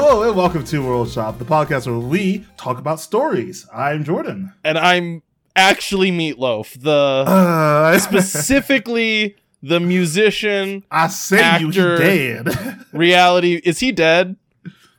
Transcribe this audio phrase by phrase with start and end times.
[0.00, 3.66] Hello and welcome to World Shop, the podcast where we talk about stories.
[3.74, 4.52] I'm Jordan.
[4.62, 5.24] and I'm
[5.56, 10.84] actually Meatloaf, the Uh, specifically the musician.
[10.88, 12.48] I say you, he dead.
[12.92, 14.36] Reality is he dead?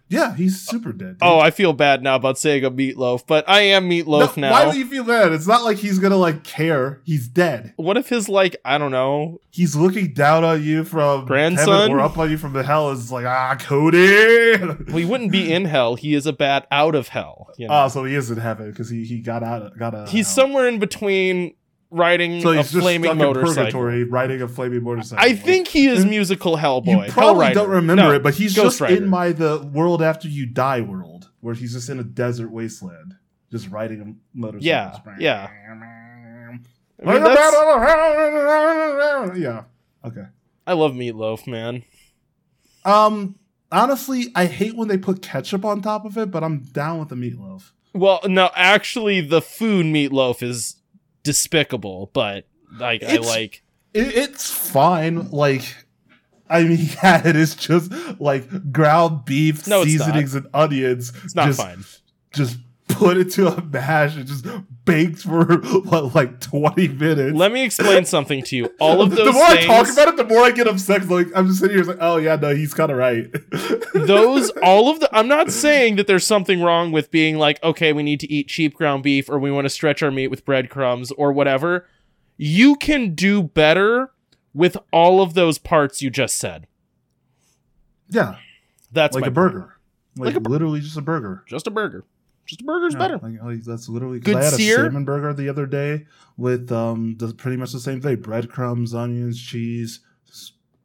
[0.09, 1.19] Yeah, he's super dead.
[1.19, 1.21] dude.
[1.21, 4.51] Oh, I feel bad now about saying a Meatloaf, but I am No, Meatloaf now.
[4.51, 5.31] Why do you feel bad?
[5.31, 7.01] It's not like he's gonna like care.
[7.05, 7.73] He's dead.
[7.77, 9.39] what if his like I don't know?
[9.51, 11.67] He's looking down on you from Grandson?
[11.67, 12.91] heaven or up on you from the hell.
[12.91, 14.57] It's like ah, Cody.
[14.59, 15.95] Well, he wouldn't be in hell.
[15.95, 17.47] He is a bat out of hell.
[17.57, 17.85] You know?
[17.85, 19.77] Oh, so he is in heaven because he he got out.
[19.77, 20.03] Got out.
[20.03, 20.35] of he's hell.
[20.35, 21.53] somewhere in between
[21.91, 23.55] riding So a just flaming motorcycle.
[23.55, 25.23] purgatory, riding a flaming motorcycle.
[25.25, 27.07] I think he is musical Hellboy.
[27.07, 28.95] You probably don't remember No, it, but he's Ghost just Rider.
[28.97, 33.15] in my the world after you die world, where he's just in a desert wasteland,
[33.51, 34.65] just riding a motorcycle.
[34.67, 35.47] Yeah, yeah.
[35.51, 36.59] I mean,
[37.01, 39.63] Like a that's- battle- yeah.
[40.05, 40.25] Okay.
[40.67, 41.83] I love Meatloaf, man.
[42.85, 43.35] Um.
[43.71, 47.09] Honestly, I hate when they put ketchup on top of it, but I'm down with
[47.09, 47.69] the meatloaf.
[47.93, 50.77] Well, no, actually, the food meatloaf is
[51.23, 52.45] despicable, but
[52.77, 53.63] like I like.
[53.93, 55.29] It, it's fine.
[55.31, 55.75] Like,
[56.49, 61.11] I mean, yeah, it is just like ground beef, No, it's seasonings, and onions.
[61.23, 61.83] It's not just, fine.
[62.33, 62.57] Just
[62.99, 64.45] put it to a mash and just
[64.85, 67.35] baked for what, like twenty minutes.
[67.37, 68.69] Let me explain something to you.
[68.79, 71.07] All of those the more things, I talk about it, the more I get upset.
[71.07, 73.27] Like I'm just sitting here, like, oh yeah, no, he's kind of right.
[73.93, 75.09] those all of the.
[75.15, 78.47] I'm not saying that there's something wrong with being like, okay, we need to eat
[78.47, 81.87] cheap ground beef, or we want to stretch our meat with breadcrumbs, or whatever.
[82.37, 84.11] You can do better
[84.53, 86.67] with all of those parts you just said.
[88.09, 88.37] yeah,
[88.91, 89.77] That's like a burger,
[90.15, 91.43] like, Like a bur- literally just a burger.
[91.47, 92.05] Just a burger.
[92.49, 93.19] Just a burger's Yeah, better.
[93.43, 94.79] Like, that's literally Good I had sear?
[94.79, 96.05] a salmon burger the other day
[96.35, 99.99] with um the, pretty much the same thing: breadcrumbs, onions, cheese,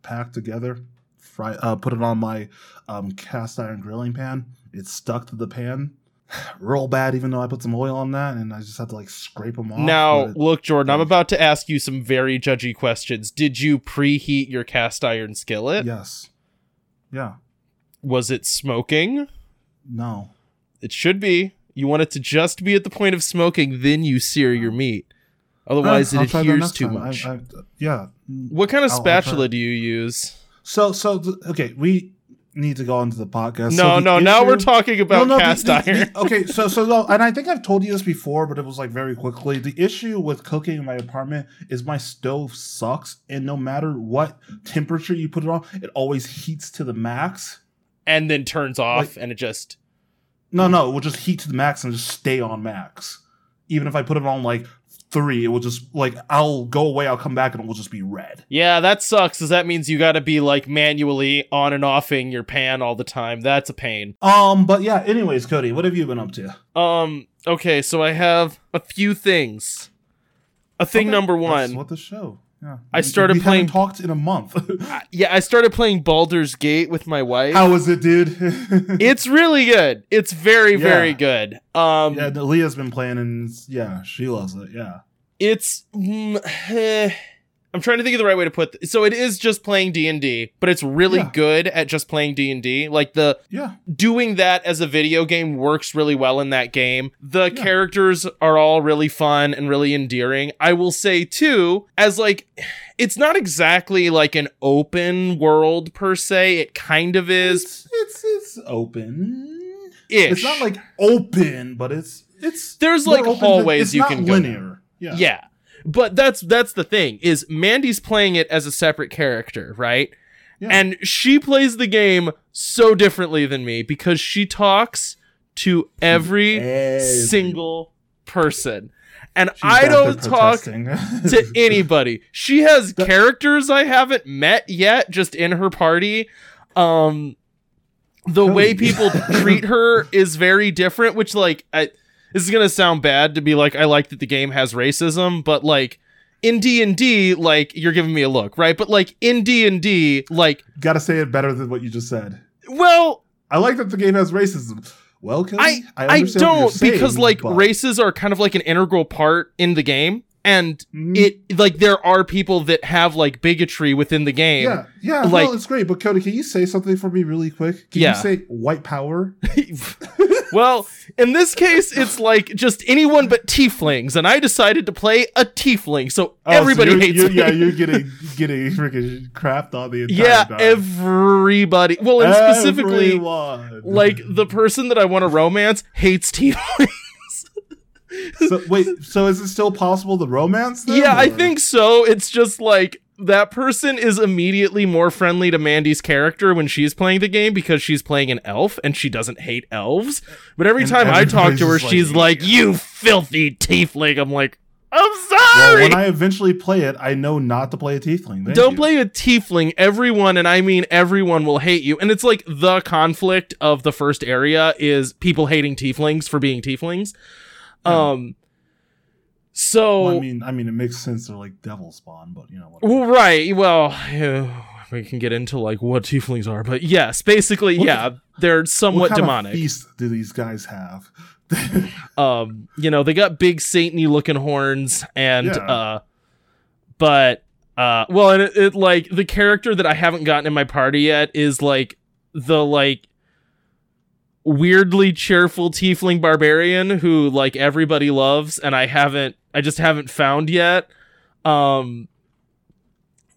[0.03, 0.79] packed together.
[1.19, 2.49] Fry, uh, put it on my
[2.89, 4.47] um cast iron grilling pan.
[4.73, 5.93] It stuck to the pan.
[6.61, 8.95] Real bad, even though I put some oil on that, and I just had to
[8.95, 9.79] like scrape them off.
[9.79, 13.31] Now, it- look, Jordan, I'm about to ask you some very judgy questions.
[13.31, 15.85] Did you preheat your cast iron skillet?
[15.87, 16.29] yes,
[17.13, 17.35] yeah,
[18.03, 19.29] Was it smoking?
[19.89, 20.31] no,
[20.81, 21.53] It should be.
[21.75, 24.71] You want it to just be at the point of smoking, then you sear your
[24.73, 25.07] meat.
[25.67, 26.95] Otherwise, Uh, it I'll adheres too time.
[26.95, 27.27] Much.
[27.27, 27.41] I-
[27.79, 28.07] yeah.
[28.51, 30.37] what kind of I'll- spatula do you use?
[30.63, 32.13] So, so okay, we
[32.55, 33.73] need to go into the podcast.
[33.73, 34.19] no, So the no.
[34.21, 36.11] Now we're talking about No, no, cast the- iron.
[36.17, 38.79] okay, so so no, and I think I've told you this before, but it was
[38.79, 39.59] like very quickly.
[39.59, 44.39] The issue with cooking in my apartment is my stove sucks, and no matter what
[44.65, 47.61] temperature you put it on, it always heats to the max.
[48.07, 49.79] and then turns off, Like- and it just.
[50.55, 53.19] No, no, it will just heat to the max and just stay on max.
[53.69, 54.67] Even if I put it on like
[55.11, 57.91] three, it will just like I'll go away, I'll come back, and it will just
[57.91, 58.45] be red.
[58.49, 62.45] Yeah, that sucks, because that means you gotta be like manually on and offing your
[62.45, 63.41] pan all the time.
[63.41, 64.17] That's a pain.
[64.23, 65.03] Um, but yeah.
[65.05, 66.57] Anyways, Cody, what have you been up to?
[66.79, 69.91] Um, okay, so I have a few things.
[70.79, 71.75] A thing Okay, number that's one.
[71.77, 72.39] what the show.
[72.65, 74.57] Yeah, I started we playing- Talked in a month.
[75.13, 77.55] Yeah, I started playing Baldur's Gate with my wife.
[77.55, 78.37] How was it, dude?
[78.41, 80.03] it's really good.
[80.11, 80.79] It's very, Yeah.
[80.79, 81.61] very good.
[81.75, 84.71] Um, yeah, Leah's been playing, and yeah, she loves it.
[84.73, 85.01] Yeah,
[85.39, 85.85] it's.
[85.95, 87.11] mm, eh,
[87.75, 88.73] I'm trying to think of the right way to put.
[88.73, 91.31] Th- so it is just playing D and D, but it's really Yeah.
[91.33, 92.89] good at just playing D and D.
[92.89, 97.11] Like the yeah, doing that as a video game works really well in that game.
[97.21, 97.63] The Yeah.
[97.63, 100.53] characters are all really fun and really endearing.
[100.61, 102.47] I will say too, as like
[102.97, 106.59] it's not exactly like an open world per se.
[106.59, 109.51] It kind of is it's it's, it's open.
[110.09, 110.31] ish.
[110.33, 114.83] It's not like open, but it's it's There's, like, hallways It's you can go linear.
[115.01, 115.41] Yeah, yeah.
[115.85, 120.11] But that's that's the thing is Mandi's playing it as a separate character, right?
[120.61, 120.69] Yeah.
[120.71, 125.17] And she plays the game so differently than me because she talks
[125.57, 127.93] to every Every- single
[128.25, 128.91] person.
[129.37, 132.23] And She's I don't talk to anybody.
[132.33, 136.29] She has characters I haven't met yet just in her party.
[136.77, 137.37] Um
[138.27, 138.87] the way Cody.
[138.93, 139.11] people
[139.41, 141.91] treat her is very different, which like I
[142.35, 144.75] this is going to sound bad to be like I like that the game has
[144.75, 145.99] racism, but like
[146.43, 148.77] in D&D like you're giving me a look, right?
[148.77, 152.39] But like in D&D like Gotta say it better than what you just said.
[152.69, 154.93] well, I like that the game has racism.
[155.23, 158.61] Well, I I, understand don't saying, because like but- races are kind of like an
[158.63, 160.25] integral part in the game.
[160.45, 161.17] And Mhm.
[161.17, 164.65] it like there are people that have like bigotry within the game.
[164.65, 165.87] Yeah, yeah, like- no, it's great.
[165.87, 167.91] But Cody, can you say something for me really quick?
[167.91, 168.17] Can Yeah.
[168.17, 169.35] you say white power?
[170.53, 170.87] well,
[171.19, 175.45] in this case, it's like just anyone but tieflings, and I decided to play a
[175.45, 177.37] tiefling, so Oh, so everybody you're- hates you're- me.
[177.39, 180.59] Yeah, you're getting getting freaking crapped on the entire yeah, time.
[180.61, 181.97] everybody.
[182.01, 183.81] Well, and specifically, Everyone.
[183.85, 186.89] like the person that I want to romance hates tieflings.
[188.49, 190.97] So wait, so is it still possible to romance them?
[190.97, 192.05] yeah, I think so.
[192.05, 197.21] It's just like that person is immediately more friendly to Mandi's character when she's playing
[197.21, 200.21] the game because she's playing an elf and she doesn't hate elves.
[200.57, 204.33] But every And time I talk to her, she's like, like, "You filthy tiefling." I'm
[204.33, 204.59] like,
[204.91, 208.45] "I'm Well, sorry." when I eventually play it, I know not to play a tiefling.
[208.47, 208.77] Thank Don't you.
[208.79, 209.75] play a tiefling.
[209.79, 211.97] Everyone, and I mean everyone, will hate you.
[212.01, 216.61] And it's like the conflict of the first area is people hating tieflings for being
[216.63, 217.15] tieflings.
[217.87, 218.11] Yeah.
[218.11, 218.35] Um.
[219.53, 221.29] So Well, I mean, I mean, it makes sense.
[221.29, 222.69] They're like devil spawn, but you know.
[222.71, 222.93] Whatever.
[222.93, 223.55] Well, right.
[223.57, 228.11] Well, yeah, we can get into like what tieflings are, but yes, basically, What yeah,
[228.39, 229.53] they're what somewhat kind demonic.
[229.53, 231.11] Feast do these guys have?
[232.19, 235.53] um, you know, they got big satany looking horns, and Yeah.
[235.59, 235.99] uh,
[236.99, 237.45] but
[237.77, 241.03] uh, well, and it, it like the character that I haven't gotten in my party
[241.03, 241.97] yet is like
[242.33, 243.07] the like
[244.45, 250.51] weirdly cheerful tiefling barbarian who like everybody loves and I haven't I just haven't found
[250.51, 250.89] yet.
[251.45, 252.09] Um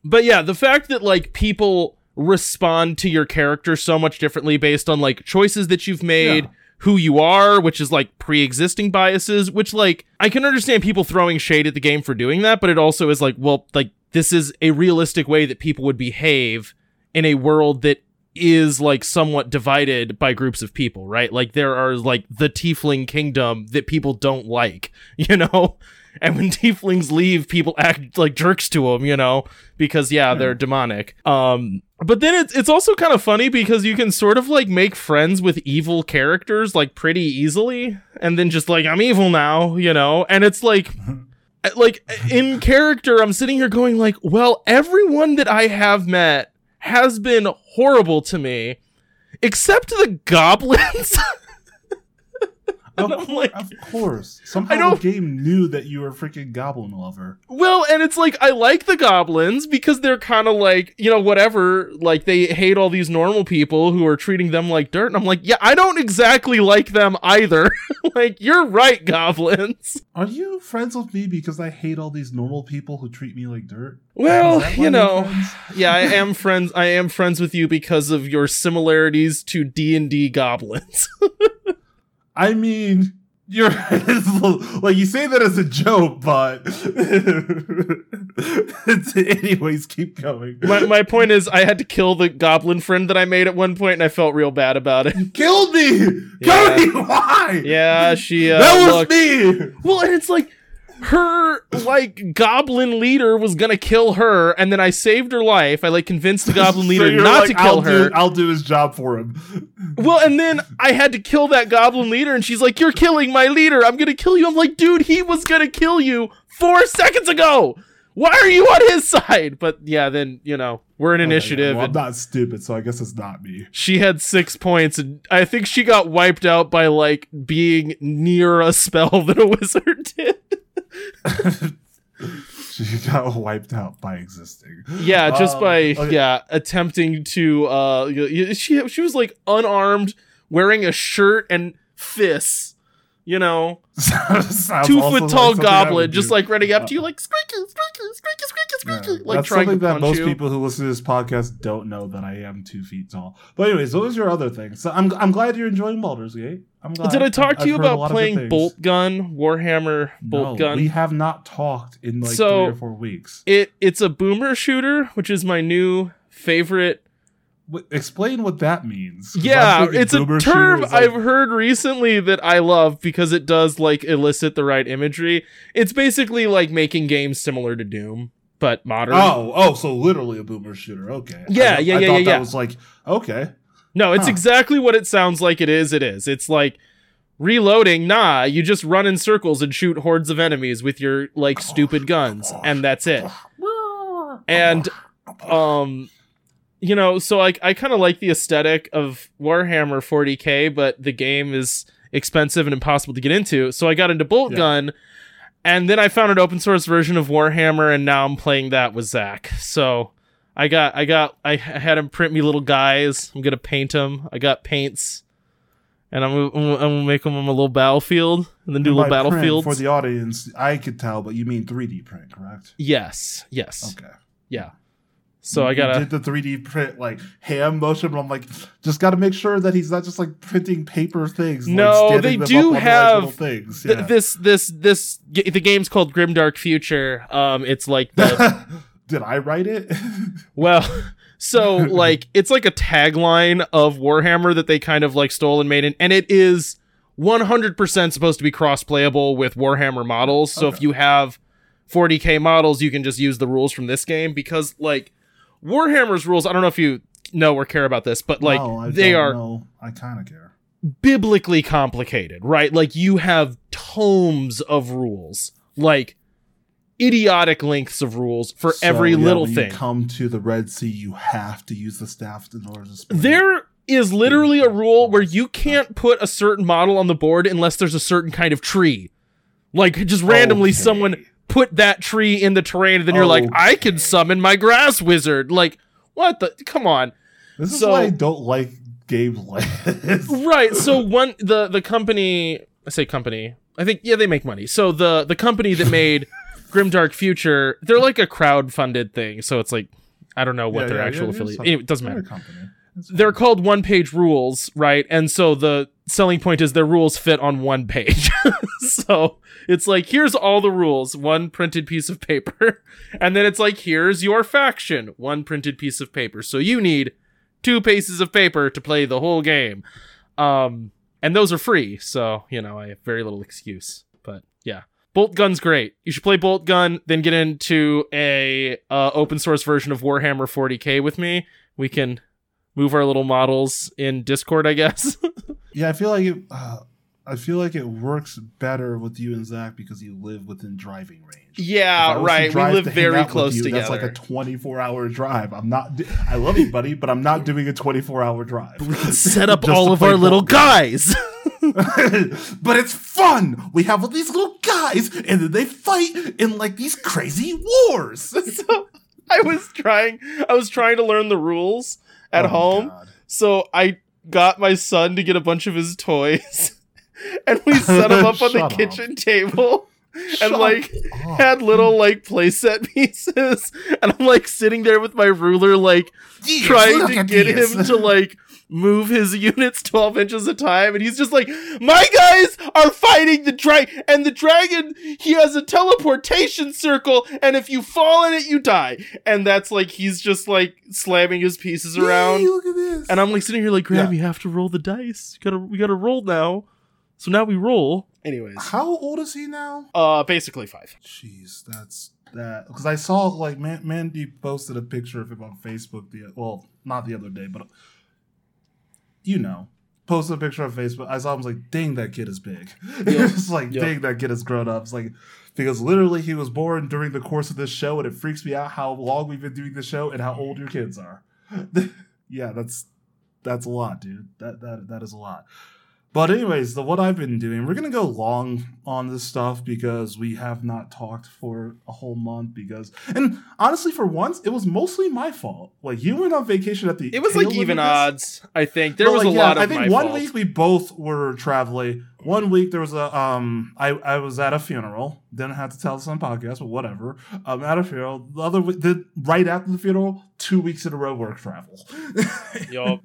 [0.04, 4.90] but yeah, the fact that like people respond to your character so much differently based
[4.90, 6.50] on like choices that you've made, Yeah.
[6.80, 11.38] who you are, which is like pre-existing biases, which like I can understand people throwing
[11.38, 14.34] shade at the game for doing that, but it also is like, well, like this
[14.34, 16.74] is a realistic way that people would behave
[17.14, 18.04] in a world that
[18.40, 21.32] is like somewhat divided by groups of people, right?
[21.32, 25.78] Like there are like the tiefling kingdom that people don't like, you know?
[26.22, 29.46] And when tieflings leave, people act like jerks to them, you know,
[29.78, 31.16] because yeah, they're demonic.
[31.26, 34.68] Um, but then it's it's also kind of funny because you can sort of like
[34.68, 39.76] make friends with evil characters like pretty easily, and then just like I'm evil now,
[39.76, 40.94] you know, and it's like.
[41.76, 46.54] Like in character, I'm sitting here going like, well, everyone that I have met
[46.88, 48.78] has been horrible to me,
[49.42, 51.18] except the goblins.
[52.98, 54.42] Of, I'm cour- like- of course.
[54.44, 57.40] Somehow the game knew that you were a freaking goblin lover.
[57.48, 61.20] Well, and it's like I like the goblins because they're kind of like, you know,
[61.20, 65.08] whatever, like they hate all these normal people who are treating them like dirt.
[65.08, 67.70] And I'm like, yeah, I don't exactly like them either.
[68.16, 70.02] like, you're right, goblins.
[70.16, 73.46] Are you friends with me because I hate all these normal people who treat me
[73.48, 74.00] like dirt?
[74.16, 75.42] Well, Is that why you know,
[75.76, 80.30] yeah, I am friends I am friends with you because of your similarities to D&D
[80.30, 81.08] goblins.
[82.38, 83.14] I mean,
[83.48, 83.70] you're
[84.82, 86.68] like you say that as a joke, but
[89.18, 90.60] anyways, keep going.
[90.64, 93.56] my my point is I had to kill the goblin friend that I made at
[93.56, 95.16] one point and I felt real bad about it.
[95.16, 96.76] You killed me, Yeah.
[96.78, 96.90] Cody.
[96.92, 97.62] Why?
[97.66, 99.74] Yeah, she uh, that was looked- me.
[99.84, 100.52] Well, and it's like
[101.04, 105.84] her like goblin leader was gonna kill her, and then I saved her life.
[105.84, 108.10] I like convinced the goblin leader you're not like, to kill I'll her.
[108.10, 109.70] Do, I'll do his job for him.
[109.98, 113.32] well, and then I had to kill that goblin leader, and she's like, "You're killing
[113.32, 113.84] my leader.
[113.86, 117.76] I'm gonna kill you." I'm like, "Dude, he was gonna kill you four seconds ago.
[118.14, 121.76] Why are you on his side?" But yeah, then you know we're an Okay, initiative.
[121.76, 123.68] well, I'm not stupid, so I guess it's not me.
[123.72, 128.62] she had six points, and I think she got wiped out by like being near
[128.62, 130.38] a spell that a wizard did.
[132.72, 134.84] she got wiped out by existing.
[135.02, 136.14] Yeah, just Um, by okay.
[136.14, 140.14] yeah attempting to uh she she was like unarmed,
[140.50, 142.76] wearing a shirt and fists,
[143.28, 143.82] you know,
[144.86, 148.46] two foot tall would goblin, just like running up to you like squeaky, squeaky, squeaky,
[148.46, 150.26] squeaky, Yeah, squeaky, like that's trying to something that most you.
[150.26, 153.38] people who listen to this podcast don't know that I am two feet tall.
[153.58, 154.76] But anyways, what was your other thing?
[154.76, 156.62] So I'm I'm glad you're enjoying Baldur's Gate.
[156.82, 157.12] I'm glad.
[157.12, 158.50] Did I talk I've- to you about lot of good playing.
[158.50, 160.78] Bolt Gun, Warhammer Bolt no, Gun?
[160.78, 163.44] We have not talked in like So- three or four weeks.
[163.46, 167.04] It it's a boomer shooter, which is my new favorite
[167.70, 169.36] W- explain what that means.
[169.36, 174.04] Yeah, it's a term like- I've heard recently that I love because it does like
[174.04, 175.46] elicit the right imagery.
[175.74, 179.16] It's basically like making games similar to Doom, but modern.
[179.16, 181.12] Oh, oh, so literally a boomer shooter.
[181.12, 181.44] Okay.
[181.50, 182.40] Yeah, I, yeah, I yeah, thought yeah, that yeah.
[182.40, 182.72] was like
[183.06, 183.52] okay.
[183.94, 184.32] no, it's huh.
[184.32, 185.92] exactly what it sounds like it is.
[185.92, 186.28] It is.
[186.28, 186.78] It's like
[187.38, 188.08] reloading.
[188.08, 192.08] Nah, you just run in circles and shoot hordes of enemies with your like stupid
[192.08, 193.26] guns, and that's it.
[194.48, 194.88] And
[195.42, 196.10] um
[196.80, 201.12] you know so like i kind of like the aesthetic of warhammer 40k but the
[201.12, 204.58] game is expensive and impossible to get into so i got into bolt Yeah.
[204.58, 204.94] gun
[205.66, 208.94] and then I found an open source version of Warhammer, and now I'm playing that
[208.94, 209.48] with Zach.
[209.60, 210.12] So
[210.56, 213.34] I got, I got, I had him print me little guys.
[213.36, 214.30] I'm gonna paint them.
[214.32, 215.24] I got paints,
[216.10, 219.10] and I'm, I'm, gonna- I'm gonna make them a little battlefield, and then do little
[219.10, 219.66] battlefields.
[219.66, 220.50] for the audience.
[220.56, 222.74] I could tell, but you mean 3D print, correct?
[222.78, 224.14] yes, yes, Okay.
[224.48, 224.70] yeah.
[225.48, 226.06] So I gotta.
[226.06, 228.44] did the 3D print like hand motion, but I'm like,
[228.82, 231.68] just got to make sure that he's not just like printing paper things.
[231.68, 233.84] No, standing they do like, have things.
[233.84, 237.26] Th- this this this g- the game's called Grimdark Future.
[237.32, 238.68] Um, it's like the
[239.08, 239.90] Did I write it?
[240.56, 240.86] well,
[241.38, 245.70] so like it's like a tagline of Warhammer that they kind of like stole and
[245.70, 246.78] made, in, and it is
[247.18, 250.52] 100% supposed to be cross playable with Warhammer models.
[250.52, 251.40] So if you have
[251.90, 255.14] 40k models, you can just use the rules from this game because like
[255.64, 256.46] Warhammer's rules.
[256.46, 257.02] I don't know if you
[257.34, 259.68] know or care about this, but like No, I they don't are know.
[259.82, 260.54] I kind of care.
[261.02, 262.72] biblically complicated, right?
[262.74, 266.16] Like you have tomes of rules, like
[267.02, 269.72] idiotic lengths of rules for So, every yeah, little when thing.
[269.72, 272.92] You come to the Red Sea, you have to use the staff in order to.
[272.94, 273.08] it.
[273.10, 277.48] There is literally a rule where you can't put a certain model on the board
[277.48, 279.12] unless there's a certain kind of tree.
[279.74, 280.74] Like just randomly Okay.
[280.76, 283.50] someone put that tree in the terrain and then you're like, oh.
[283.54, 285.52] I can summon my grass wizard.
[285.52, 285.78] Like,
[286.14, 287.12] what the come on.
[287.58, 288.72] This is so- why I don't like
[289.08, 290.28] games like this.
[290.28, 294.68] right so one the the company i say company i think yeah they make money
[294.68, 296.28] so the the company that made
[296.72, 299.88] grimdark future they're like a crowd funded thing so it's like
[300.36, 302.58] i don't know what Yeah, their yeah, actual affiliate anyway, it doesn't matter company.
[303.10, 305.06] They're called one page rules right?
[305.10, 308.30] And so the selling point is their rules fit on one page.
[308.80, 312.84] So it's like here's all the rules one printed piece of paper.
[313.22, 316.42] And then it's like here's your faction one printed piece of paper.
[316.42, 317.14] So you need
[317.64, 319.84] two pieces of paper to play the whole game.
[320.38, 324.84] Um and those are free so you know i have very little excuse but yeah.
[325.14, 325.96] Bolt gun's great.
[326.04, 330.46] You should play bolt gun then get into a uh, open source version of warhammer
[330.46, 331.48] 40k with me.
[331.76, 332.20] We can
[332.78, 335.18] move our little models in discord i guess
[335.78, 336.38] Yeah, I feel like it.
[336.50, 336.78] Uh,
[337.28, 341.22] I feel like it works better with you and Zach because you live within driving
[341.24, 341.60] range.
[341.60, 345.54] Yeah right we live very close you, together That's like a 24 hour drive.
[345.54, 346.02] I'm not.
[346.28, 348.82] I love you, buddy, but I'm not doing a 24 hour drive.
[348.82, 350.58] we can set up all of our little Gun.
[350.58, 351.16] guys
[351.62, 353.70] but it's fun.
[353.74, 358.22] We have all these little guys, and then they fight in like these crazy wars.
[358.22, 358.88] so
[359.30, 360.20] i was trying
[360.50, 361.98] i was trying to learn the rules
[362.34, 362.92] at Oh, home.
[363.28, 363.98] So I
[364.30, 366.76] got my son to get a bunch of his toys,
[367.48, 368.72] and we set them up on the up.
[368.72, 370.94] kitchen table, and Shut like
[371.26, 371.40] up.
[371.40, 376.12] had little like playset pieces, and I'm like sitting there with my ruler, like
[376.64, 377.74] trying to get this.
[377.74, 378.38] him to like
[378.70, 381.48] move his units 12 inches at a time and he's just like
[381.80, 387.56] my guys are fighting the dragon and the dragon he has a teleportation circle and
[387.56, 391.58] if you fall in it you die and that's like he's just like slamming his
[391.58, 393.10] pieces around Yay, look at this.
[393.10, 394.12] and I'm like sitting here like, Graham, Yeah.
[394.20, 395.38] you have to roll the dice.
[395.40, 396.66] You gotta we gotta roll now.
[397.18, 398.08] So now we roll.
[398.26, 398.56] Anyways.
[398.60, 399.86] How old is he now?
[399.96, 400.96] Uh basically five.
[401.04, 402.68] Jeez, that's that.
[402.68, 406.12] Because I saw like Man- Mandi posted a picture of him on Facebook.
[406.12, 407.68] The well, not the other day, but
[409.28, 409.68] you know,
[410.06, 411.08] posted a picture on Facebook.
[411.10, 412.72] I saw him I was like, dang, that kid is big.
[413.00, 413.84] it's like, Yep.
[413.84, 414.84] dang, that kid is grown up.
[414.84, 415.12] It's like
[415.56, 418.54] because literally he was born during the course of this show, and it freaks me
[418.56, 421.24] out how long we've been doing the show and how old your kids are.
[422.30, 422.86] yeah, that's
[423.44, 424.30] that's a lot, dude.
[424.40, 425.46] That that that is a lot.
[426.18, 430.18] But anyways, the what I've been doing, we're gonna go long on this stuff because
[430.18, 432.56] we have not talked for a whole month.
[432.56, 435.74] Because and honestly, for once, it was mostly my fault.
[435.84, 438.98] Like you went on vacation at the It was like even odds, I think.
[438.98, 440.20] There But, was like, a yeah, lot of I think one fault.
[440.20, 442.04] week we both were traveling.
[442.24, 445.22] One week there was a um I, I was at a funeral.
[445.36, 447.18] Didn't have to tell this on podcast, but whatever.
[447.46, 448.28] I'm at a funeral.
[448.34, 451.80] The other week the right after the funeral, two weeks in a row work travel.
[452.72, 453.02] Yup.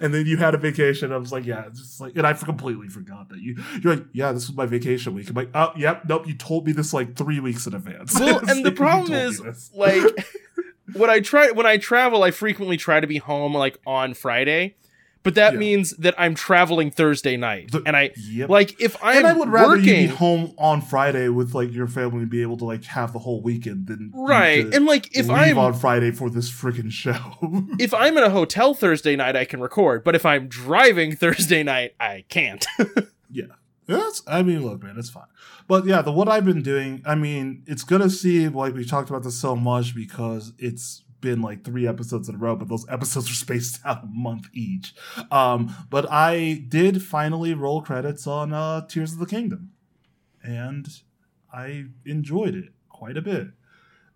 [0.00, 1.12] And then you had a vacation.
[1.12, 3.56] I was like, yeah, just like, and I completely forgot that you.
[3.82, 5.28] You're like, yeah, this was my vacation week.
[5.28, 6.26] I'm like, oh, yep, nope.
[6.26, 8.18] You told me this like three weeks in advance.
[8.18, 10.02] Well, and the like, problem is, like
[10.94, 14.76] when I try when I travel, I frequently try to be home like on Friday.
[15.22, 15.58] But that Yeah.
[15.58, 17.72] means that I'm traveling Thursday night.
[17.72, 18.48] The- and I yep.
[18.48, 21.86] like if I'm and I would rather you be home on Friday with like your
[21.86, 24.72] family and be able to like have the whole weekend than right.
[24.72, 27.18] And like if leave I'm on Friday for this freaking show.
[27.78, 30.04] if I'm in a hotel Thursday night, I can record.
[30.04, 32.66] But if I'm driving Thursday night, I can't.
[33.32, 33.44] Yeah.
[33.86, 35.24] That's, I mean, look, man, it's fine.
[35.66, 39.08] But yeah, the what I've been doing, I mean, it's gonna seem like we talked
[39.10, 42.88] about this so much because it's been like three episodes in a row, but those
[42.88, 44.94] episodes are spaced out a month each.
[45.30, 49.70] Um, but I did finally roll credits on uh, Tears of the Kingdom,
[50.42, 50.88] and
[51.52, 53.48] I enjoyed it quite a bit.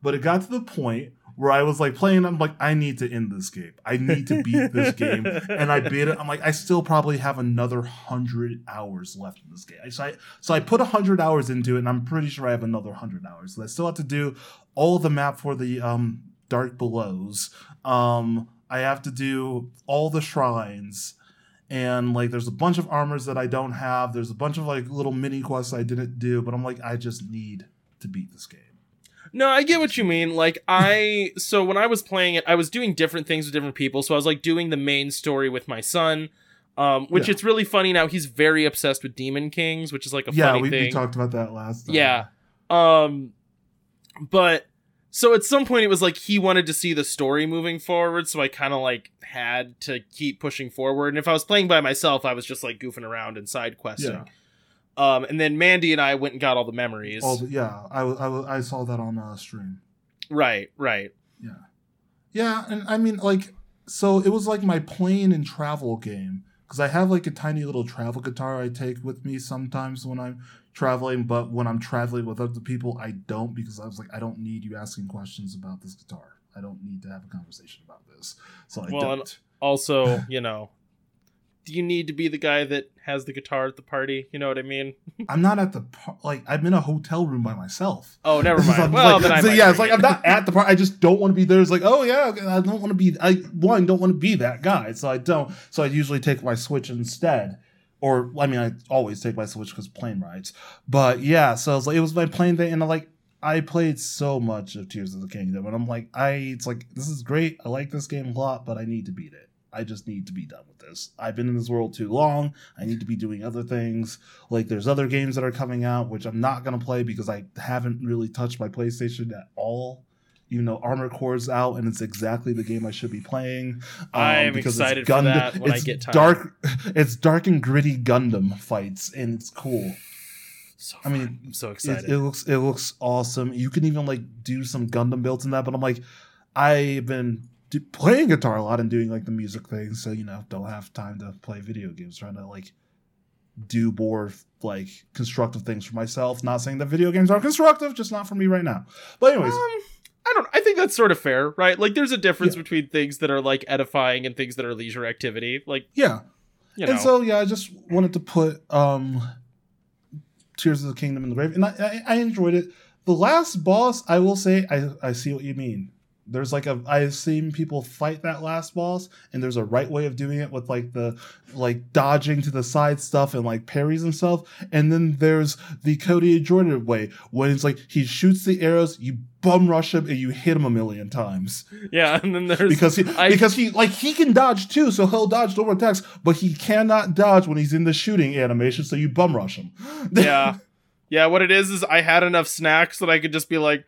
[0.02, 2.24] But it got to the point where I was like playing.
[2.24, 3.72] I'm like, I need to end this game.
[3.84, 6.18] I need to beat this game, and I beat it.
[6.18, 9.90] I'm like, I still probably have another hundred hours left in this game.
[9.90, 12.62] So I so I put hundred hours into it, and I'm pretty sure I have
[12.62, 13.56] another hundred hours.
[13.56, 14.36] So I still have to do
[14.74, 16.22] all the map for the um
[16.54, 17.50] dark belows.
[17.84, 21.14] Um, I have to do all the shrines.
[21.68, 24.12] And like, there's a bunch of armors that I don't have.
[24.12, 26.96] There's a bunch of like little mini quests I didn't do, but I'm like, I
[26.96, 27.66] just need
[28.00, 28.60] to beat this game.
[29.32, 30.36] No, I get what you mean.
[30.36, 33.74] Like I so when I was playing it, I was doing different things with different
[33.74, 34.02] people.
[34.02, 36.28] So I was like doing the main story with my son.
[36.76, 37.32] Um, which Yeah.
[37.32, 38.06] it's really funny now.
[38.08, 40.82] He's very obsessed with Demon Kings, which is like a yeah, funny we, thing.
[40.84, 41.94] we talked about that last time.
[41.96, 42.26] Yeah.
[42.70, 43.32] Um
[44.20, 44.66] but
[45.16, 48.26] so at some point it was like he wanted to see the story moving forward,
[48.26, 51.10] so I kind of like had to keep pushing forward.
[51.10, 53.78] And if I was playing by myself, I was just like goofing around and side
[53.78, 54.10] questing.
[54.10, 54.24] Yeah.
[54.96, 57.22] Um and then Mandi and I went and got all the memories.
[57.22, 59.80] All the, yeah, I, I, I saw that on uh, stream.
[60.30, 61.12] right, right.
[61.40, 61.50] Yeah.
[62.32, 63.54] Yeah, and I mean, like,
[63.86, 67.64] so it was like my plane and travel game because I have like a tiny
[67.64, 70.40] little travel guitar I take with me sometimes when I'm
[70.74, 74.18] traveling, but when I'm traveling with other people, I don't because I was like, I
[74.18, 76.38] don't need you asking questions about this guitar.
[76.56, 78.36] I don't need to have a conversation about this,
[78.68, 79.38] so I Well, don't.
[79.60, 80.70] Also, you know,
[81.64, 84.28] do you need to be the guy that has the guitar at the party?
[84.32, 84.94] You know what I mean?
[85.28, 88.18] I'm not at the par- like I'm in a hotel room by myself.
[88.24, 88.92] Oh, never mind.
[88.92, 89.94] Well, like- then I so yeah, it's like it.
[89.94, 90.68] I'm not at the part.
[90.68, 91.60] I just don't want to be there.
[91.60, 93.16] It's like, oh yeah, okay, I don't want to be.
[93.20, 95.52] I one don't want to be that guy, so I don't.
[95.70, 97.58] So I usually take my Switch instead,
[98.04, 100.52] or I mean, I always take my Switch because plane rides.
[100.86, 103.08] But yeah, so it's like it was my plane thing, and I'm like,
[103.42, 106.86] I played so much of Tears of the Kingdom, and I'm like, I it's like
[106.92, 107.58] this is great.
[107.64, 109.48] I like this game a lot, but I need to beat it.
[109.72, 111.12] I just need to be done with this.
[111.18, 112.52] I've been in this world too long.
[112.78, 114.18] I need to be doing other things.
[114.50, 117.46] Like there's other games that are coming out which I'm not gonna play because I
[117.56, 120.04] haven't really touched my PlayStation at all.
[120.54, 123.82] Even though Armor Core's out and it's exactly the game I should be playing.
[124.00, 126.12] Um, I'm because it's excited for that when I it's get time.
[126.12, 126.56] Dark,
[126.94, 129.94] it's dark and gritty Gundam fights, and it's cool.
[130.76, 132.08] So I mean, I'm so excited.
[132.08, 133.52] it looks it looks awesome.
[133.52, 136.00] You can even like do some Gundam builds in that, but I'm like,
[136.54, 140.24] I've been do, playing guitar a lot and doing like the music thing, so you
[140.24, 142.16] know, don't have time to play video games.
[142.18, 142.72] Trying to like
[143.66, 146.42] do more like constructive things for myself.
[146.42, 148.86] Not saying that video games aren't constructive, just not for me right now.
[149.20, 149.80] But anyways, Um, I
[150.34, 150.46] don't.
[150.52, 151.78] I think that's sort of fair, right?
[151.78, 152.62] Like, there's a difference Yeah.
[152.62, 155.62] between things that are like edifying and things that are leisure activity.
[155.66, 156.20] Like, yeah.
[156.76, 159.22] you know, And so yeah, I just wanted to put um
[160.56, 162.66] Tears of the Kingdom in the grave, and I, I I enjoyed it.
[163.06, 165.90] The last boss, I will say, I I see what you mean.
[166.26, 170.06] There's like a I've seen people fight that last boss, and there's a right way
[170.06, 171.18] of doing it with like the
[171.52, 174.42] like dodging to the side stuff and like parries and stuff.
[174.72, 179.18] And then there's the Cody Jordan way when it's like he shoots the arrows, you
[179.42, 182.18] bum rush him, and you hit him a million times yeah.
[182.22, 185.26] And then there's because he I- because he like he can dodge too, so he'll
[185.26, 189.08] dodge normal attacks, but he cannot dodge when he's in the shooting animation, so you
[189.10, 189.72] bum rush him.
[190.12, 190.56] yeah,
[191.10, 191.26] yeah.
[191.26, 193.84] What it is is I had enough snacks that I could just be like,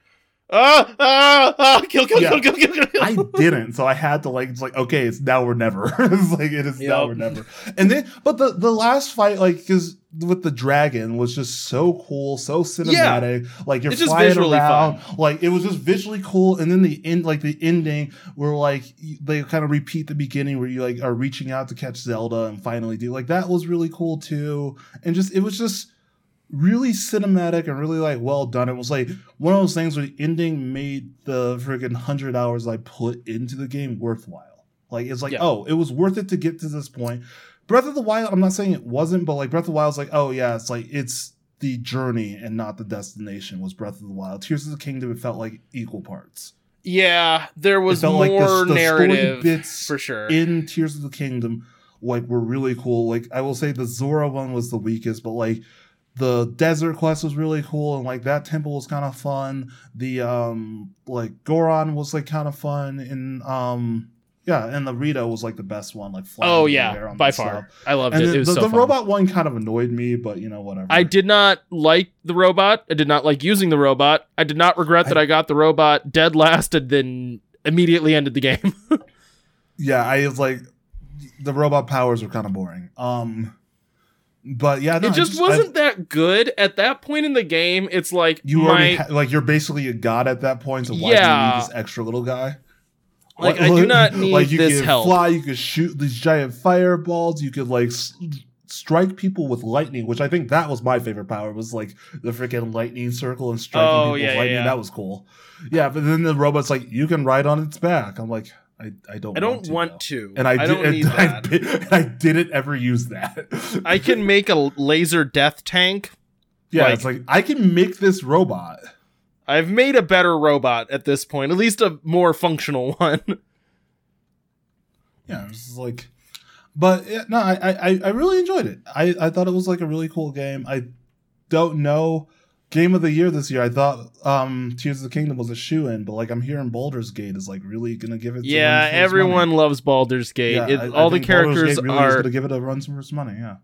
[0.50, 2.30] ah, ah, ah, kill, kill, Yeah.
[2.30, 3.02] kill, kill, kill, kill, kill.
[3.02, 5.86] I didn't, so I had to like it's like okay, it's now or never.
[5.98, 7.44] it's like it is now or never.
[7.76, 12.02] And then, but the the last fight, like because with the dragon was just so
[12.08, 13.48] cool, so cinematic.
[13.66, 16.58] Like you're It's flying around, like it was just visually cool.
[16.58, 18.84] And then the end, like the ending, where like
[19.20, 22.44] they kind of repeat the beginning where you like are reaching out to catch Zelda
[22.44, 24.76] and finally do like that was really cool too.
[25.02, 25.90] And just it was just
[26.50, 28.68] really cinematic and really like well done.
[28.68, 32.66] It was like one of those things where the ending made the freaking hundred hours
[32.66, 34.64] I put into the game worthwhile.
[34.90, 35.38] Like it's like, Yeah.
[35.42, 37.22] oh, it was worth it to get to this point.
[37.66, 39.94] Breath of the Wild, I'm not saying it wasn't, but like Breath of the Wild
[39.94, 43.94] is like, oh yeah, it's like it's the journey and not the destination was Breath
[44.00, 44.42] of the Wild.
[44.42, 46.52] Tears of the Kingdom, it felt like equal parts.
[46.84, 50.28] yeah, there was more like the- the narrative bits for sure.
[50.28, 51.66] in Tears of the Kingdom
[52.00, 53.08] like were really cool.
[53.08, 55.62] Like I will say the Zora one was the weakest, but like
[56.16, 59.70] the desert quest was really cool and like that temple was kind of fun.
[59.94, 64.10] The um like Goron was like kind of fun and um
[64.46, 67.48] yeah, and the Rito was like the best one, like oh yeah, on by far.
[67.68, 67.82] stuff.
[67.84, 68.38] I loved And it.
[68.38, 70.86] was the, so the robot one kind of annoyed me, but you know whatever.
[70.88, 72.84] I did not like the robot.
[72.88, 74.28] I did not like using the robot.
[74.38, 78.34] I did not regret that I got the robot dead last and then immediately ended
[78.34, 78.74] the game.
[79.76, 80.60] yeah, I was like
[81.40, 82.90] the robot powers were kind of boring.
[82.96, 83.56] Um,
[84.46, 87.88] but yeah, no, it I just wasn't that good at that point in the game.
[87.90, 90.86] It's like you my already ha- like you're basically a god at that point.
[90.86, 92.56] So why do you need this extra little guy?
[93.38, 95.04] like I do not need like you this could help.
[95.06, 98.14] fly, you could shoot these giant fireballs, you could like s-
[98.66, 101.52] strike people with lightning, which I think that was my favorite power.
[101.52, 104.54] Was like the freaking lightning circle and striking Oh, people yeah, with lightning.
[104.54, 104.64] yeah.
[104.64, 105.26] That was cool.
[105.70, 108.18] Yeah, but then the robot's like, you can ride on its back.
[108.18, 109.36] I'm like, I, I don't.
[109.36, 109.98] I don't want though.
[109.98, 110.34] to.
[110.36, 111.48] And I, I did, don't need and I, that.
[111.50, 113.82] did- and I didn't ever use that.
[113.84, 116.10] I can make a laser death tank.
[116.70, 118.80] yeah, like- it's like I can make this robot.
[119.48, 123.20] I've made a better robot at this point, at least a more functional one.
[125.28, 126.08] yeah, it's like,
[126.74, 128.80] but yeah, no, I, I, I really enjoyed it.
[128.94, 130.64] I, I thought it was like a really cool game.
[130.68, 130.84] I
[131.48, 132.28] don't know
[132.70, 133.62] game of the year this year.
[133.62, 136.70] I thought um Tears of the Kingdom was a shoe in, but like I'm hearing
[136.70, 138.44] Baldur's Gate is like really gonna give it.
[138.44, 139.56] yeah, everyone money.
[139.56, 140.56] loves Baldur's Gate.
[140.56, 142.60] Yeah, It- I- I all the think Baldur's characters really are gonna give it a
[142.60, 143.34] run for its money.
[143.38, 143.56] Yeah,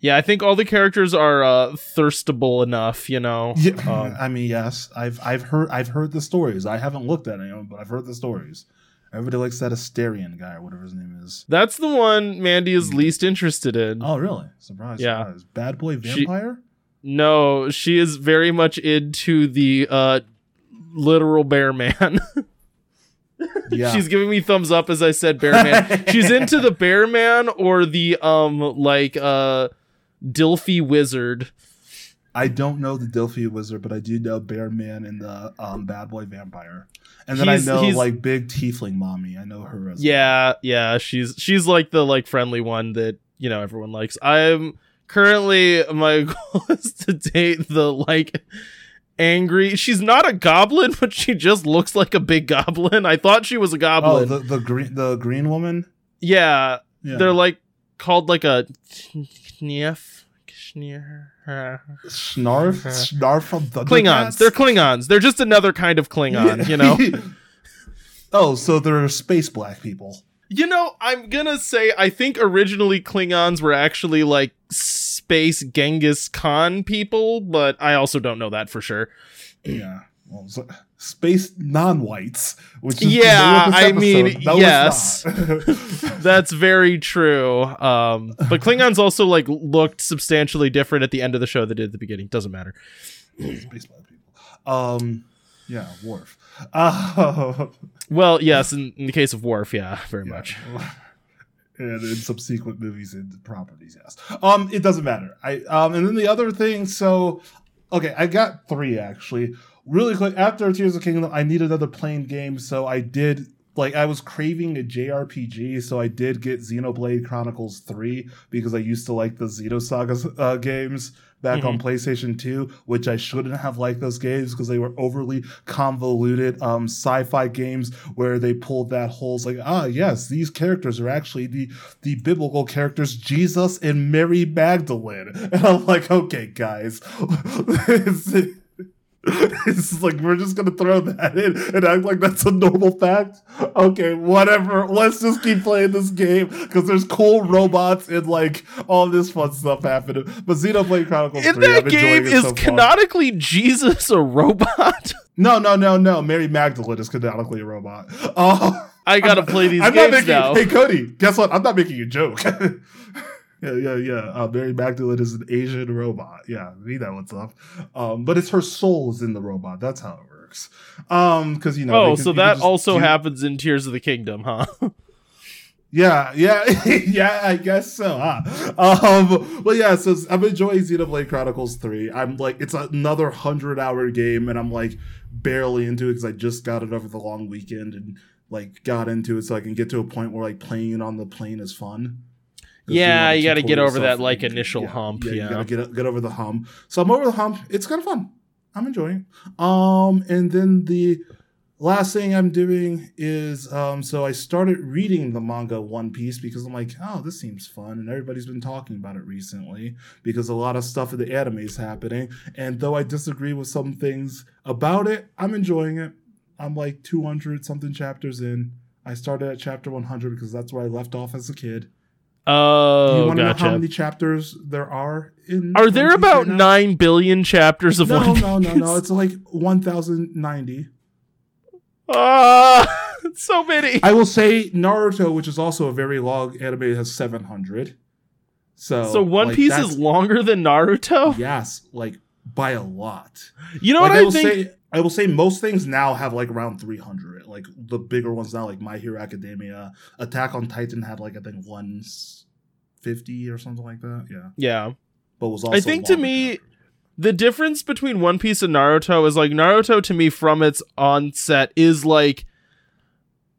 [0.00, 3.54] Yeah, I think all the characters are uh thirstable enough, you know.
[3.56, 3.72] yeah.
[3.90, 6.66] Um, I mean, yes, I've I've heard I've heard the stories.
[6.66, 8.66] I haven't looked at any of them, but I've heard the stories.
[9.12, 11.44] Everybody likes that Astarion guy or whatever his name is.
[11.48, 14.02] that's the one Mandi is least interested in.
[14.02, 14.46] Oh, really?
[14.58, 15.00] Surprise!
[15.00, 15.18] Yeah.
[15.24, 15.44] surprise.
[15.54, 16.58] Bad boy She- vampire.
[17.06, 20.20] No, she is very much into the uh
[20.94, 22.18] literal bear man.
[23.70, 26.04] yeah, She's giving me thumbs up as I said bear man.
[26.08, 29.68] She's into the bear man or the um like uh
[30.24, 31.50] Dilfy wizard.
[32.34, 35.86] I don't know the Dilphi Wizard, but I do know Bear Man and the um,
[35.86, 36.88] Bad Boy Vampire.
[37.28, 39.38] And then He's- I know like Big Tiefling Mommy.
[39.38, 43.48] I know her as Yeah, yeah, she's she's like the like friendly one that, you
[43.48, 44.18] know, everyone likes.
[44.20, 44.78] I'm
[45.14, 46.22] currently my
[46.52, 48.42] goal is to date the like
[49.18, 49.76] angry.
[49.76, 53.06] She's not a goblin, but she just looks like a big goblin.
[53.06, 54.46] I thought she was a goblin Oh, goblin.
[54.48, 55.86] the, the green the green woman.
[56.20, 57.16] yeah, Yeah.
[57.16, 57.58] they're like
[57.98, 60.10] called like a Knief.
[60.76, 61.22] Snarf
[62.08, 64.38] Snarf from the Klingons.
[64.38, 65.06] They're Klingons.
[65.06, 66.98] They're just another kind of Klingon, you know?
[68.32, 70.16] oh, so they're space black people.
[70.56, 76.84] You know, I'm gonna say I think originally Klingons were actually like space Genghis Khan
[76.84, 79.08] people, but I also don't know that for sure.
[79.64, 80.02] Yeah.
[80.30, 84.42] Well, so, space non-whites, which is Yeah, the I name of this mean.
[84.44, 85.22] No, yes.
[86.22, 87.64] That's very true.
[87.64, 91.78] Um, but Klingons also like looked substantially different at the end of the show than
[91.78, 92.28] did at the beginning.
[92.28, 92.74] Doesn't matter.
[93.38, 94.04] space people.
[94.66, 95.24] Um,
[95.68, 96.38] yeah, Worf.
[96.72, 97.66] Uh,
[98.10, 100.32] Well, yes, in, in the case of Worf, yeah, very Yeah.
[100.32, 100.56] much.
[101.78, 104.16] and in subsequent movies and properties, yes.
[104.42, 105.36] Um, it doesn't matter.
[105.42, 106.86] I um, and then the other thing.
[106.86, 107.42] So,
[107.92, 109.54] okay, I got three actually.
[109.86, 113.46] Really quick after Tears of Kingdom, I need another plain game, so I did.
[113.76, 118.78] Like I was craving a JRPG, so I did get Xenoblade Chronicles 3 because I
[118.78, 121.10] used to like the Xenosaga uh, games
[121.44, 125.44] back on PlayStation 2, which I shouldn't have liked those games because they were overly
[125.66, 131.08] convoluted um, sci-fi games where they pulled that whole like ah yes these characters are
[131.08, 131.68] actually the
[132.02, 135.32] the biblical characters Jesus and Mary Magdalene.
[135.54, 137.00] And I'm like okay guys
[139.66, 143.38] it's, like we're just gonna throw that in and act like that's a normal fact
[143.76, 149.06] okay whatever let's just keep playing this game because there's cool robots and like all
[149.08, 152.54] this fun stuff happening but Xenoblade Chronicles In 3, that I'm game, is so far.
[152.54, 155.12] canonically Jesus a robot?
[155.36, 156.22] No, no, no, no.
[156.22, 158.06] Mary Magdalene is canonically a robot.
[158.36, 160.28] Oh, I gotta play these I'm not games making.
[160.28, 160.54] now.
[160.54, 161.52] Hey, Cody, guess what?
[161.52, 162.38] I'm not making a joke.
[163.62, 164.30] Yeah, yeah, yeah.
[164.32, 166.40] Uh, Mary Magdalene is an Asian robot.
[166.48, 167.54] Yeah, me know what's up.
[167.94, 169.80] Um, but it's her soul is in the robot.
[169.80, 170.70] That's how it works.
[171.10, 171.94] Um, because you know.
[172.02, 174.66] oh, can- so that also do- happens in Tears of the Kingdom, huh?
[175.96, 176.64] Yeah, yeah,
[177.06, 177.40] yeah.
[177.44, 178.18] I guess so.
[178.18, 178.72] Huh?
[178.76, 182.10] Um, but yeah, so I'm enjoying Xenoblade Chronicles Three.
[182.10, 184.98] I'm like, it's another hundred hour game, and I'm like
[185.30, 188.18] barely into it because I just got it over the long weekend and
[188.50, 191.00] like got into it so I can get to a point where like playing it
[191.00, 192.24] on the plane is fun.
[192.86, 194.52] 'Cause Yeah, don't you gotta get over that, like, in.
[194.52, 195.42] initial hump, Yeah, yeah.
[195.44, 196.68] you gotta get get over the hump.
[196.88, 197.58] So I'm over the hump.
[197.70, 198.30] It's kind of fun.
[198.74, 199.24] I'm enjoying.
[199.46, 199.60] it.
[199.60, 201.18] Um, and then the
[201.78, 206.64] last thing I'm doing is um, so I started reading the manga One Piece because
[206.66, 210.54] I'm like, oh, this seems fun, and everybody's been talking about it recently because a
[210.54, 212.28] lot of stuff in the anime is happening.
[212.56, 216.12] And though I disagree with some things about it, I'm enjoying it.
[216.58, 218.72] I'm like 200 something chapters in.
[219.06, 221.88] I started at chapter 100 because that's where I left off as a kid.
[222.46, 225.72] Do you Oh, want to know how many chapters there are in?
[225.76, 228.86] Are there Piece about right nine billion chapters of No, One no, no, no.
[228.94, 228.98] Piece?
[228.98, 230.88] It's like 1,090.
[232.08, 232.86] Ah,
[233.34, 234.00] so many.
[234.02, 237.96] I will say Naruto, which is also a very long anime, has 700.
[238.74, 241.36] So, so One like, Piece is longer than Naruto.
[241.38, 243.40] yes, like by a lot.
[243.80, 244.48] You know like, what I I, will think?
[244.48, 247.33] say, I will say most things now have like around 300.
[247.54, 251.40] Like the bigger ones now, like My Hero Academia, Attack on Titan had like I
[251.40, 254.26] think 150 or something like that.
[254.30, 254.92] Yeah, Yeah.
[255.38, 255.76] but was also.
[255.76, 255.78] I think to me, chapter.
[255.78, 255.78] the but was also.
[255.78, 256.64] I think to longer me- chapter.
[257.18, 261.72] the difference between One Piece and Naruto is like Naruto to me from its onset
[261.76, 262.44] is like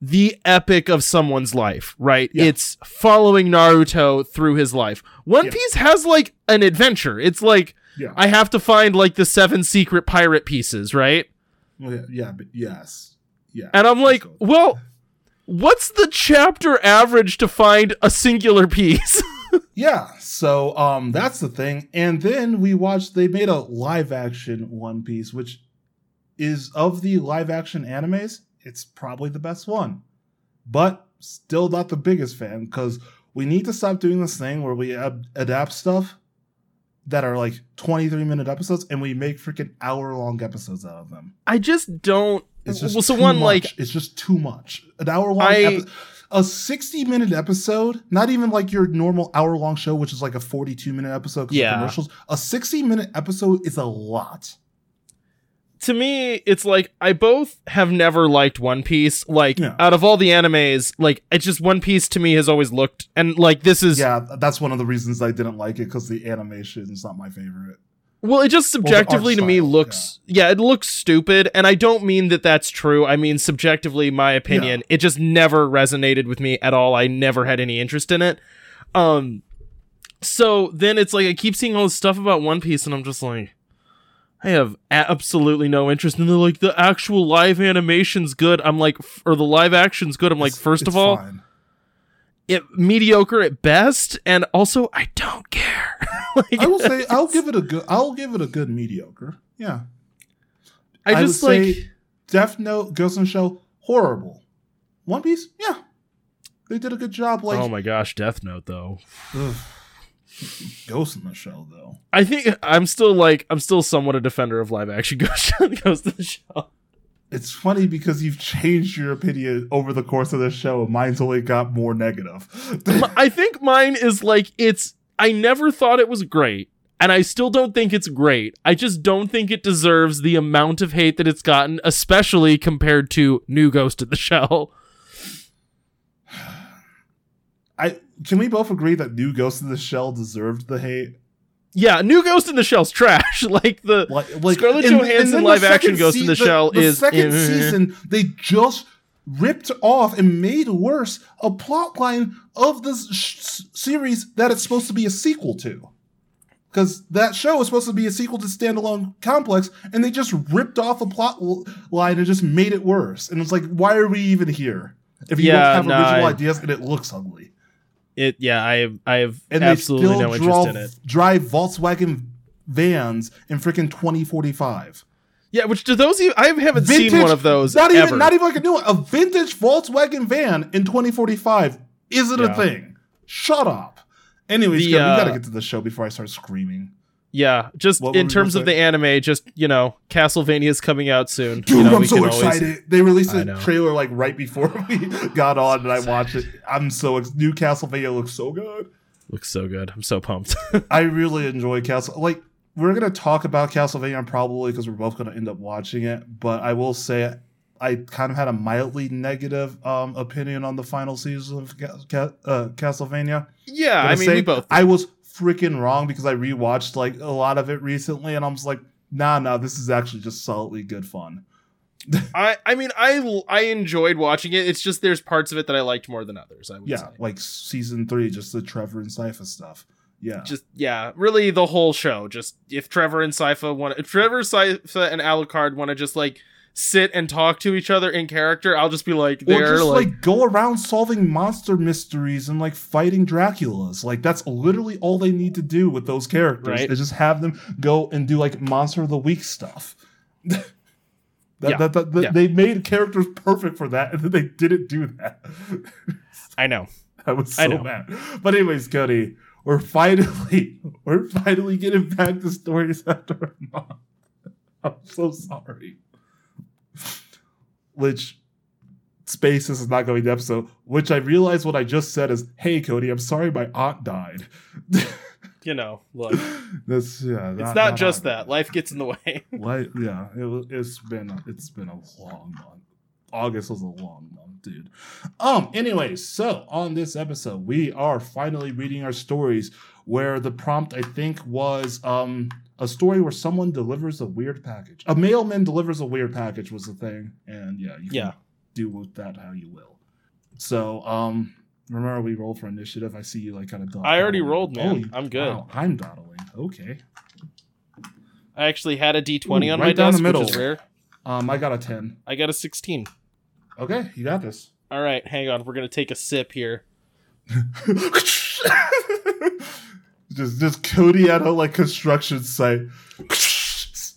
[0.01, 2.29] the epic of someone's life, right?
[2.33, 2.45] Yeah.
[2.45, 5.01] It's following Naruto through his life.
[5.23, 5.51] One Yeah.
[5.51, 7.19] Piece has like an adventure.
[7.19, 11.25] It's like yeah, I have to find like the seven secret pirate pieces, right?
[11.83, 13.14] Oh, yeah, yeah, but yes,
[13.55, 13.69] yeah.
[13.73, 14.79] And I'm like, well,
[15.45, 19.23] what's the chapter average to find a singular piece?
[19.73, 21.89] Yeah, so um that's the thing.
[21.93, 25.61] And then we watched they made a live action One Piece, which
[26.37, 30.01] is of the live action animes, it's probably the best one.
[30.65, 32.99] But still not the biggest fan because
[33.33, 36.15] we need to stop doing this thing where we ab- adapt stuff
[37.07, 41.09] that are like 23 minute episodes and we make freaking hour long episodes out of
[41.09, 41.33] them.
[41.45, 42.43] I just don't.
[42.65, 43.43] It's just well, so one much.
[43.63, 44.85] like it's just too much.
[44.99, 45.85] An hour long I- epi-
[46.31, 50.33] a 60 minute episode, not even like your normal hour long show, which is like
[50.33, 51.75] a 42 minute episode 'cause of Yeah.
[51.75, 52.09] commercials.
[52.27, 54.57] A 60 minute episode is a lot.
[55.85, 59.27] To me, it's like I both have never liked One Piece.
[59.27, 59.75] Like Yeah.
[59.79, 63.07] out of all the animes, like it's just One Piece to me has always looked
[63.15, 66.09] and like this is Yeah, that's one of the reasons I didn't like it because
[66.09, 67.77] the animation is not my favorite.
[68.21, 70.49] well, it just subjectively to me style, looks yeah.
[70.49, 73.05] it looks stupid, and I don't mean that that's true.
[73.05, 76.95] I mean subjectively, my opinion, it just never resonated with me at all.
[76.95, 78.39] I never had any interest in it.
[78.95, 79.43] Um,
[80.21, 83.03] so then it's like I keep seeing all this stuff about One Piece, and I'm
[83.03, 83.51] just like.
[84.45, 88.61] I have absolutely no interest in the like the actual live animation's good.
[88.61, 90.31] I'm like, f- or the live action's good.
[90.31, 91.41] I'm like, It's- first of all, fine.
[92.47, 95.97] it mediocre at best, and also I don't care.
[96.35, 97.83] like, I will say I'll give it a good.
[97.87, 99.37] I'll give it a good mediocre.
[99.57, 99.81] Yeah,
[101.05, 101.89] I I just like say
[102.27, 104.41] Death Note, Ghost in the Shell, horrible.
[105.05, 105.77] One Piece, yeah,
[106.69, 107.43] they did a good job.
[107.43, 108.99] Like, oh my gosh, Death Note though.
[109.33, 109.55] ugh.
[110.87, 111.97] Ghost in the Shell, though.
[112.11, 116.05] I think I'm still like I'm still somewhat a defender of live action Ghost Ghost
[116.05, 116.71] of the Shell.
[117.31, 121.19] It's funny because you've changed your opinion over the course of the show, and mine's
[121.19, 122.47] only got more negative.
[123.17, 124.93] I think mine is like it's.
[125.17, 126.69] I never thought it was great,
[126.99, 128.57] and I still don't think it's great.
[128.63, 133.09] I just don't think it deserves the amount of hate that it's gotten, especially compared
[133.11, 134.71] to New Ghost in the Shell.
[137.77, 141.17] I can we both agree that new Ghost in the Shell deserved the hate?
[141.73, 143.43] Yeah, New Ghost in the Shell's trash.
[143.49, 146.35] like the Like, like Scarlett and- Johansson and the live action second Ghost in the
[146.35, 147.47] sea- Shell the is- second eh.
[147.47, 147.97] season.
[148.07, 148.85] They just
[149.27, 154.87] ripped off and made worse a plot line of this sh- series that it's supposed
[154.87, 155.89] to be a sequel to.
[156.71, 160.33] Because that show is supposed to be a sequel to Standalone Complex, and they just
[160.51, 163.29] ripped off a plot l- line and just made it worse.
[163.29, 164.95] And it's like, why are we even here?
[165.29, 167.51] If you Yeah, don't have no, original I- ideas and it looks ugly.
[168.15, 168.35] It.
[168.39, 170.95] Yeah, I have I have And absolutely they still no interest in it.
[171.05, 172.25] drive Volkswagen
[172.67, 175.05] vans in freaking 2045.
[175.51, 176.19] Yeah, which do those?
[176.35, 178.07] I haven't seen one of those Not ever.
[178.07, 178.83] even, not even like a new one.
[178.85, 181.77] A vintage Volkswagen van in 2045
[182.09, 182.45] isn't Yeah.
[182.51, 182.97] a thing.
[183.25, 184.01] Shut up.
[184.49, 186.91] Anyways, The, uh, we gotta get to the show before I start screaming.
[187.35, 191.29] Yeah, just What in terms of the anime, just you know, Castlevania is coming out
[191.29, 191.61] soon.
[191.61, 192.83] Dude, you know, I'm we so can always- excited.
[192.87, 193.59] They released I a know.
[193.59, 194.97] trailer like right before we
[195.35, 196.09] got on, and I excited.
[196.11, 196.45] watched it.
[196.69, 198.89] I'm so ex- new Castlevania looks so good.
[199.29, 199.91] Looks so good.
[199.95, 200.55] I'm so pumped.
[200.91, 202.21] I really enjoy Castle.
[202.21, 202.41] Like
[202.75, 206.23] we're gonna talk about Castlevania probably because we're both gonna end up watching it.
[206.39, 207.33] But I will say
[207.81, 211.97] I kind of had a mildly negative um, opinion on the final season of Ca-
[212.09, 213.47] Ca- uh, Castlevania.
[213.65, 214.65] yeah, I mean, say we both.
[214.71, 218.55] I was freaking wrong because I rewatched like a lot of it recently, and I'm
[218.55, 218.79] just like,
[219.11, 221.45] nah, nah, this is actually just solidly good fun.
[222.35, 224.67] I I mean, I I enjoyed watching it.
[224.67, 226.69] It's just there's parts of it that I liked more than others.
[226.69, 227.05] I would Yeah, say.
[227.19, 229.85] like season three, just the Trevor and Sypha stuff.
[230.21, 232.27] Yeah, Just yeah, really the whole show.
[232.27, 236.39] Just if Trevor and Sypha want, if Trevor, Sypha, and Alucard want to just like
[236.77, 240.07] sit and talk to each other in character, I'll just be like, they're just like,
[240.07, 244.03] like, go around solving monster mysteries and like fighting Draculas.
[244.03, 246.67] Like that's literally all they need to do with those characters.
[246.81, 246.91] Right.
[246.91, 249.95] Is just have them go and do like monster of the week stuff.
[250.43, 250.65] that,
[251.61, 251.77] Yeah.
[251.77, 252.31] that, that, that- Yeah.
[252.31, 255.39] They made characters perfect for that, and then they didn't do that.
[256.57, 256.87] I know.
[257.25, 257.83] I was I so know.
[257.83, 258.13] mad.
[258.43, 263.93] But anyways, Cody, we're finally we're finally getting back to stories after a month.
[264.83, 265.97] I'm so sorry.
[267.93, 268.39] Which
[269.27, 272.79] Spaces is not going to episode, which I realized what I just said is, hey
[272.81, 274.47] Cody, I'm sorry my aunt died.
[275.65, 276.39] You know, look,
[276.87, 277.55] That's yeah.
[277.57, 278.47] it's not, just that.
[278.47, 279.43] Life gets in the way.
[279.51, 282.83] Like yeah, it, it's been it's been a long month.
[283.33, 284.91] August was a long month, dude.
[285.39, 289.71] Um, anyways, so on this episode, we are finally reading our stories
[290.05, 295.03] where the prompt I think was um a story where someone delivers a weird package.
[295.07, 298.31] A mailman delivers a weird package was the thing, and yeah, you can Yeah.
[298.73, 299.97] do with that how you will.
[300.57, 301.53] So, um,
[301.89, 303.15] remember we rolled for initiative.
[303.15, 303.91] I see you like kind of.
[303.91, 304.05] Dawdling.
[304.11, 305.09] I already rolled, man.
[305.13, 305.47] I'm good.
[305.53, 306.39] Wow, I'm dawdling.
[306.57, 306.97] Okay.
[308.57, 310.79] I actually had a D20 Ooh, on right my down the desk, which is rare.
[311.25, 312.17] Um, I got a ten.
[312.25, 313.05] I got a 16.
[313.79, 314.71] Okay, you got this.
[314.89, 315.65] All right, hang on.
[315.65, 316.85] We're gonna take a sip here.
[320.35, 322.81] just just Cody at a like construction site.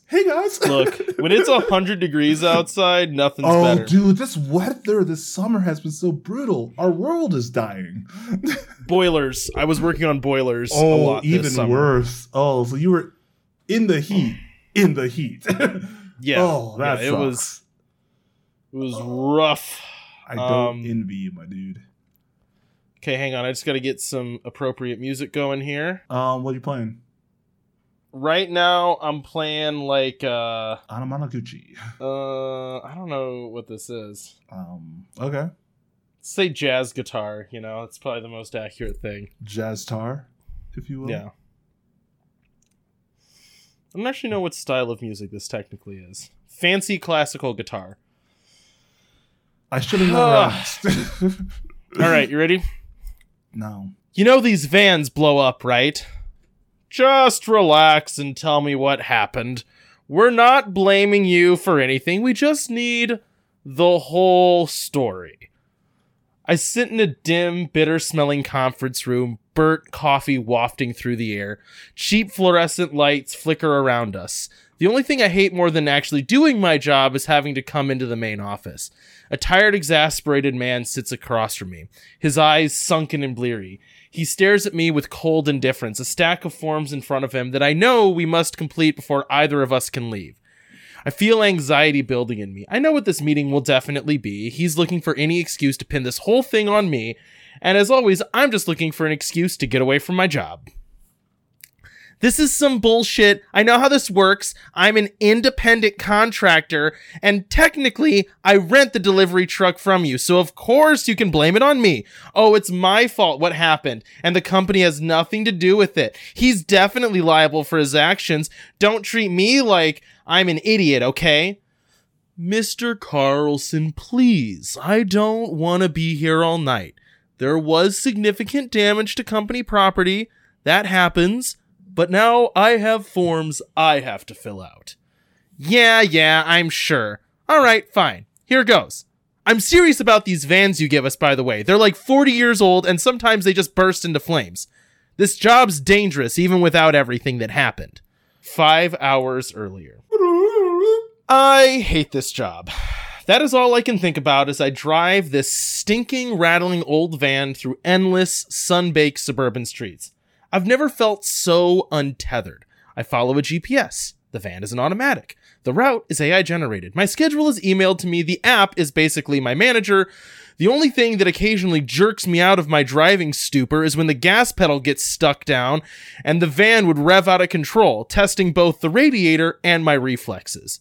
[0.06, 0.60] hey guys.
[0.66, 3.84] Look, when it's hundred degrees outside, nothing's oh, better.
[3.84, 6.72] dude, this weather this summer has been so brutal.
[6.76, 8.06] Our world is dying.
[8.86, 9.50] Boilers.
[9.56, 12.28] I was working on boilers a oh, lot this even worse.
[12.34, 13.14] Oh, so you were
[13.68, 14.38] in the heat.
[14.74, 15.46] In the heat.
[16.20, 16.40] Yeah.
[16.40, 17.62] Oh, that yeah, it was
[18.72, 19.80] it was rough.
[20.26, 21.82] I don't um, envy you, my dude.
[22.98, 23.44] Okay, hang on.
[23.44, 26.02] I just got to get some appropriate music going here.
[26.10, 27.00] Um, what are you playing?
[28.10, 31.76] Right now, I'm playing like uh Anamanaguchi.
[32.00, 34.36] uh I don't know what this is.
[34.50, 35.50] Um, okay.
[36.22, 37.48] Say jazz guitar.
[37.50, 39.28] You know, it's probably the most accurate thing.
[39.42, 40.26] Jazz tar,
[40.74, 41.10] if you will.
[41.10, 41.28] Yeah.
[43.94, 46.30] I don't actually know what style of music this technically is.
[46.48, 47.98] Fancy classical guitar.
[49.70, 50.86] I should have asked.
[51.22, 52.62] All right, you ready?
[53.54, 53.90] No.
[54.14, 56.04] You know these vans blow up, right?
[56.90, 59.64] Just relax and tell me what happened.
[60.08, 62.22] We're not blaming you for anything.
[62.22, 63.20] We just need
[63.64, 65.50] the whole story.
[66.46, 71.58] I sit in a dim, bitter smelling conference room, burnt coffee wafting through the air.
[71.94, 74.48] Cheap fluorescent lights flicker around us.
[74.78, 77.90] The only thing I hate more than actually doing my job is having to come
[77.90, 78.90] into the main office.
[79.30, 81.88] A tired, exasperated man sits across from me,
[82.18, 83.80] his eyes sunken and bleary.
[84.08, 87.50] He stares at me with cold indifference, a stack of forms in front of him
[87.50, 90.36] that I know we must complete before either of us can leave.
[91.04, 92.64] I feel anxiety building in me.
[92.68, 94.48] I know what this meeting will definitely be.
[94.48, 97.16] He's looking for any excuse to pin this whole thing on me,
[97.60, 100.68] and as always, I'm just looking for an excuse to get away from my job.
[102.20, 103.42] This is some bullshit.
[103.54, 104.54] I know how this works.
[104.74, 110.54] I'm an independent contractor, and technically, I rent the delivery truck from you, so of
[110.54, 112.04] course you can blame it on me.
[112.34, 116.16] Oh, it's my fault what happened, and the company has nothing to do with it.
[116.34, 118.50] He's definitely liable for his actions.
[118.78, 121.60] Don't treat me like I'm an idiot, okay?
[122.38, 122.98] Mr.
[122.98, 124.76] Carlson, please.
[124.80, 126.94] I don't want to be here all night.
[127.38, 130.28] There was significant damage to company property.
[130.64, 131.56] That happens.
[131.92, 134.96] But now I have forms I have to fill out.
[135.56, 137.20] Yeah, yeah, I'm sure.
[137.48, 138.26] All right, fine.
[138.44, 139.06] Here goes.
[139.44, 141.62] I'm serious about these vans you give us, by the way.
[141.62, 144.68] They're like 40 years old, and sometimes they just burst into flames.
[145.16, 148.00] This job's dangerous, even without everything that happened.
[148.40, 150.00] Five hours earlier.
[151.28, 152.70] I hate this job.
[153.26, 157.52] That is all I can think about as I drive this stinking, rattling old van
[157.52, 160.12] through endless, sun baked suburban streets.
[160.52, 162.64] I've never felt so untethered.
[162.96, 164.14] I follow a GPS.
[164.30, 165.36] The van is an automatic.
[165.64, 166.94] The route is AI generated.
[166.94, 168.22] My schedule is emailed to me.
[168.22, 170.08] The app is basically my manager.
[170.58, 174.14] The only thing that occasionally jerks me out of my driving stupor is when the
[174.14, 175.82] gas pedal gets stuck down
[176.24, 180.80] and the van would rev out of control, testing both the radiator and my reflexes.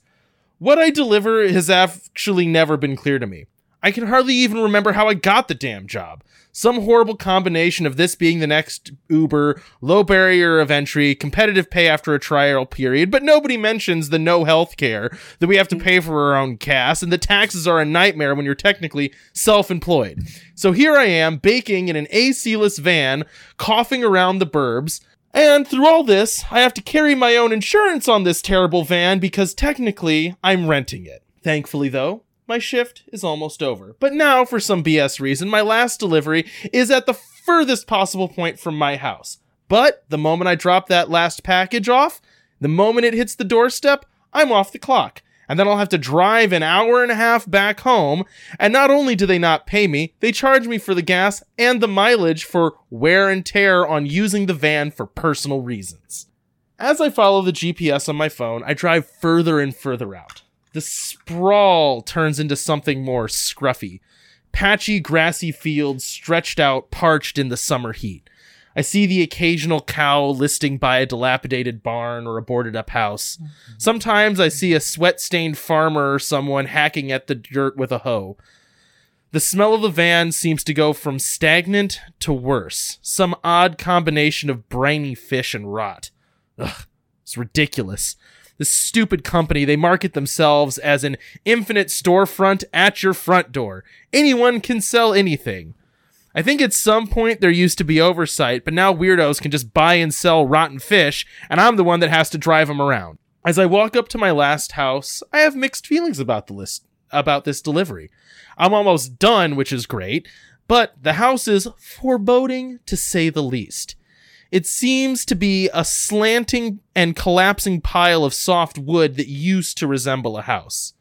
[0.59, 3.45] What I deliver has actually never been clear to me.
[3.87, 6.21] I can hardly even remember how I got the damn job.
[6.51, 11.87] Some horrible combination of this being the next Uber, low barrier of entry, competitive pay
[11.87, 15.77] after a trial period, but nobody mentions the no health care, that we have to
[15.77, 15.85] mm-hmm.
[15.85, 19.71] pay for our own gas, and the taxes are a nightmare when you're technically self
[19.71, 20.27] employed.
[20.53, 23.23] So here I am, baking in an AC less van,
[23.55, 24.99] coughing around the burbs,
[25.33, 29.19] and through all this, I have to carry my own insurance on this terrible van
[29.19, 31.23] because technically I'm renting it.
[31.41, 33.95] Thankfully, though, my shift is almost over.
[33.99, 38.59] But now, for some BS reason, my last delivery is at the furthest possible point
[38.59, 39.39] from my house.
[39.67, 42.21] But the moment I drop that last package off,
[42.61, 45.21] the moment it hits the doorstep, I'm off the clock.
[45.49, 48.25] And then I'll have to drive an hour and a half back home.
[48.59, 51.81] And not only do they not pay me, they charge me for the gas and
[51.81, 56.27] the mileage for wear and tear on using the van for personal reasons.
[56.79, 60.43] As I follow the GPS on my phone, I drive further and further out.
[60.73, 63.99] The sprawl turns into something more scruffy.
[64.51, 68.29] Patchy, grassy fields stretched out, parched in the summer heat.
[68.75, 73.37] I see the occasional cow listing by a dilapidated barn or a boarded up house.
[73.37, 73.73] Mm-hmm.
[73.79, 77.99] Sometimes I see a sweat stained farmer or someone hacking at the dirt with a
[77.99, 78.37] hoe.
[79.31, 84.49] The smell of the van seems to go from stagnant to worse, some odd combination
[84.49, 86.11] of briny fish and rot.
[86.59, 86.85] Ugh,
[87.23, 88.15] it's ridiculous.
[88.57, 93.83] This stupid company, they market themselves as an infinite storefront at your front door.
[94.11, 95.75] Anyone can sell anything.
[96.33, 99.73] I think at some point there used to be oversight, but now weirdos can just
[99.73, 103.17] buy and sell rotten fish, and I'm the one that has to drive them around.
[103.45, 106.83] As I walk up to my last house, I have mixed feelings about the list
[107.11, 108.09] about this delivery.
[108.57, 110.27] I'm almost done, which is great,
[110.67, 113.95] but the house is foreboding to say the least.
[114.51, 119.87] It seems to be a slanting and collapsing pile of soft wood that used to
[119.87, 120.93] resemble a house.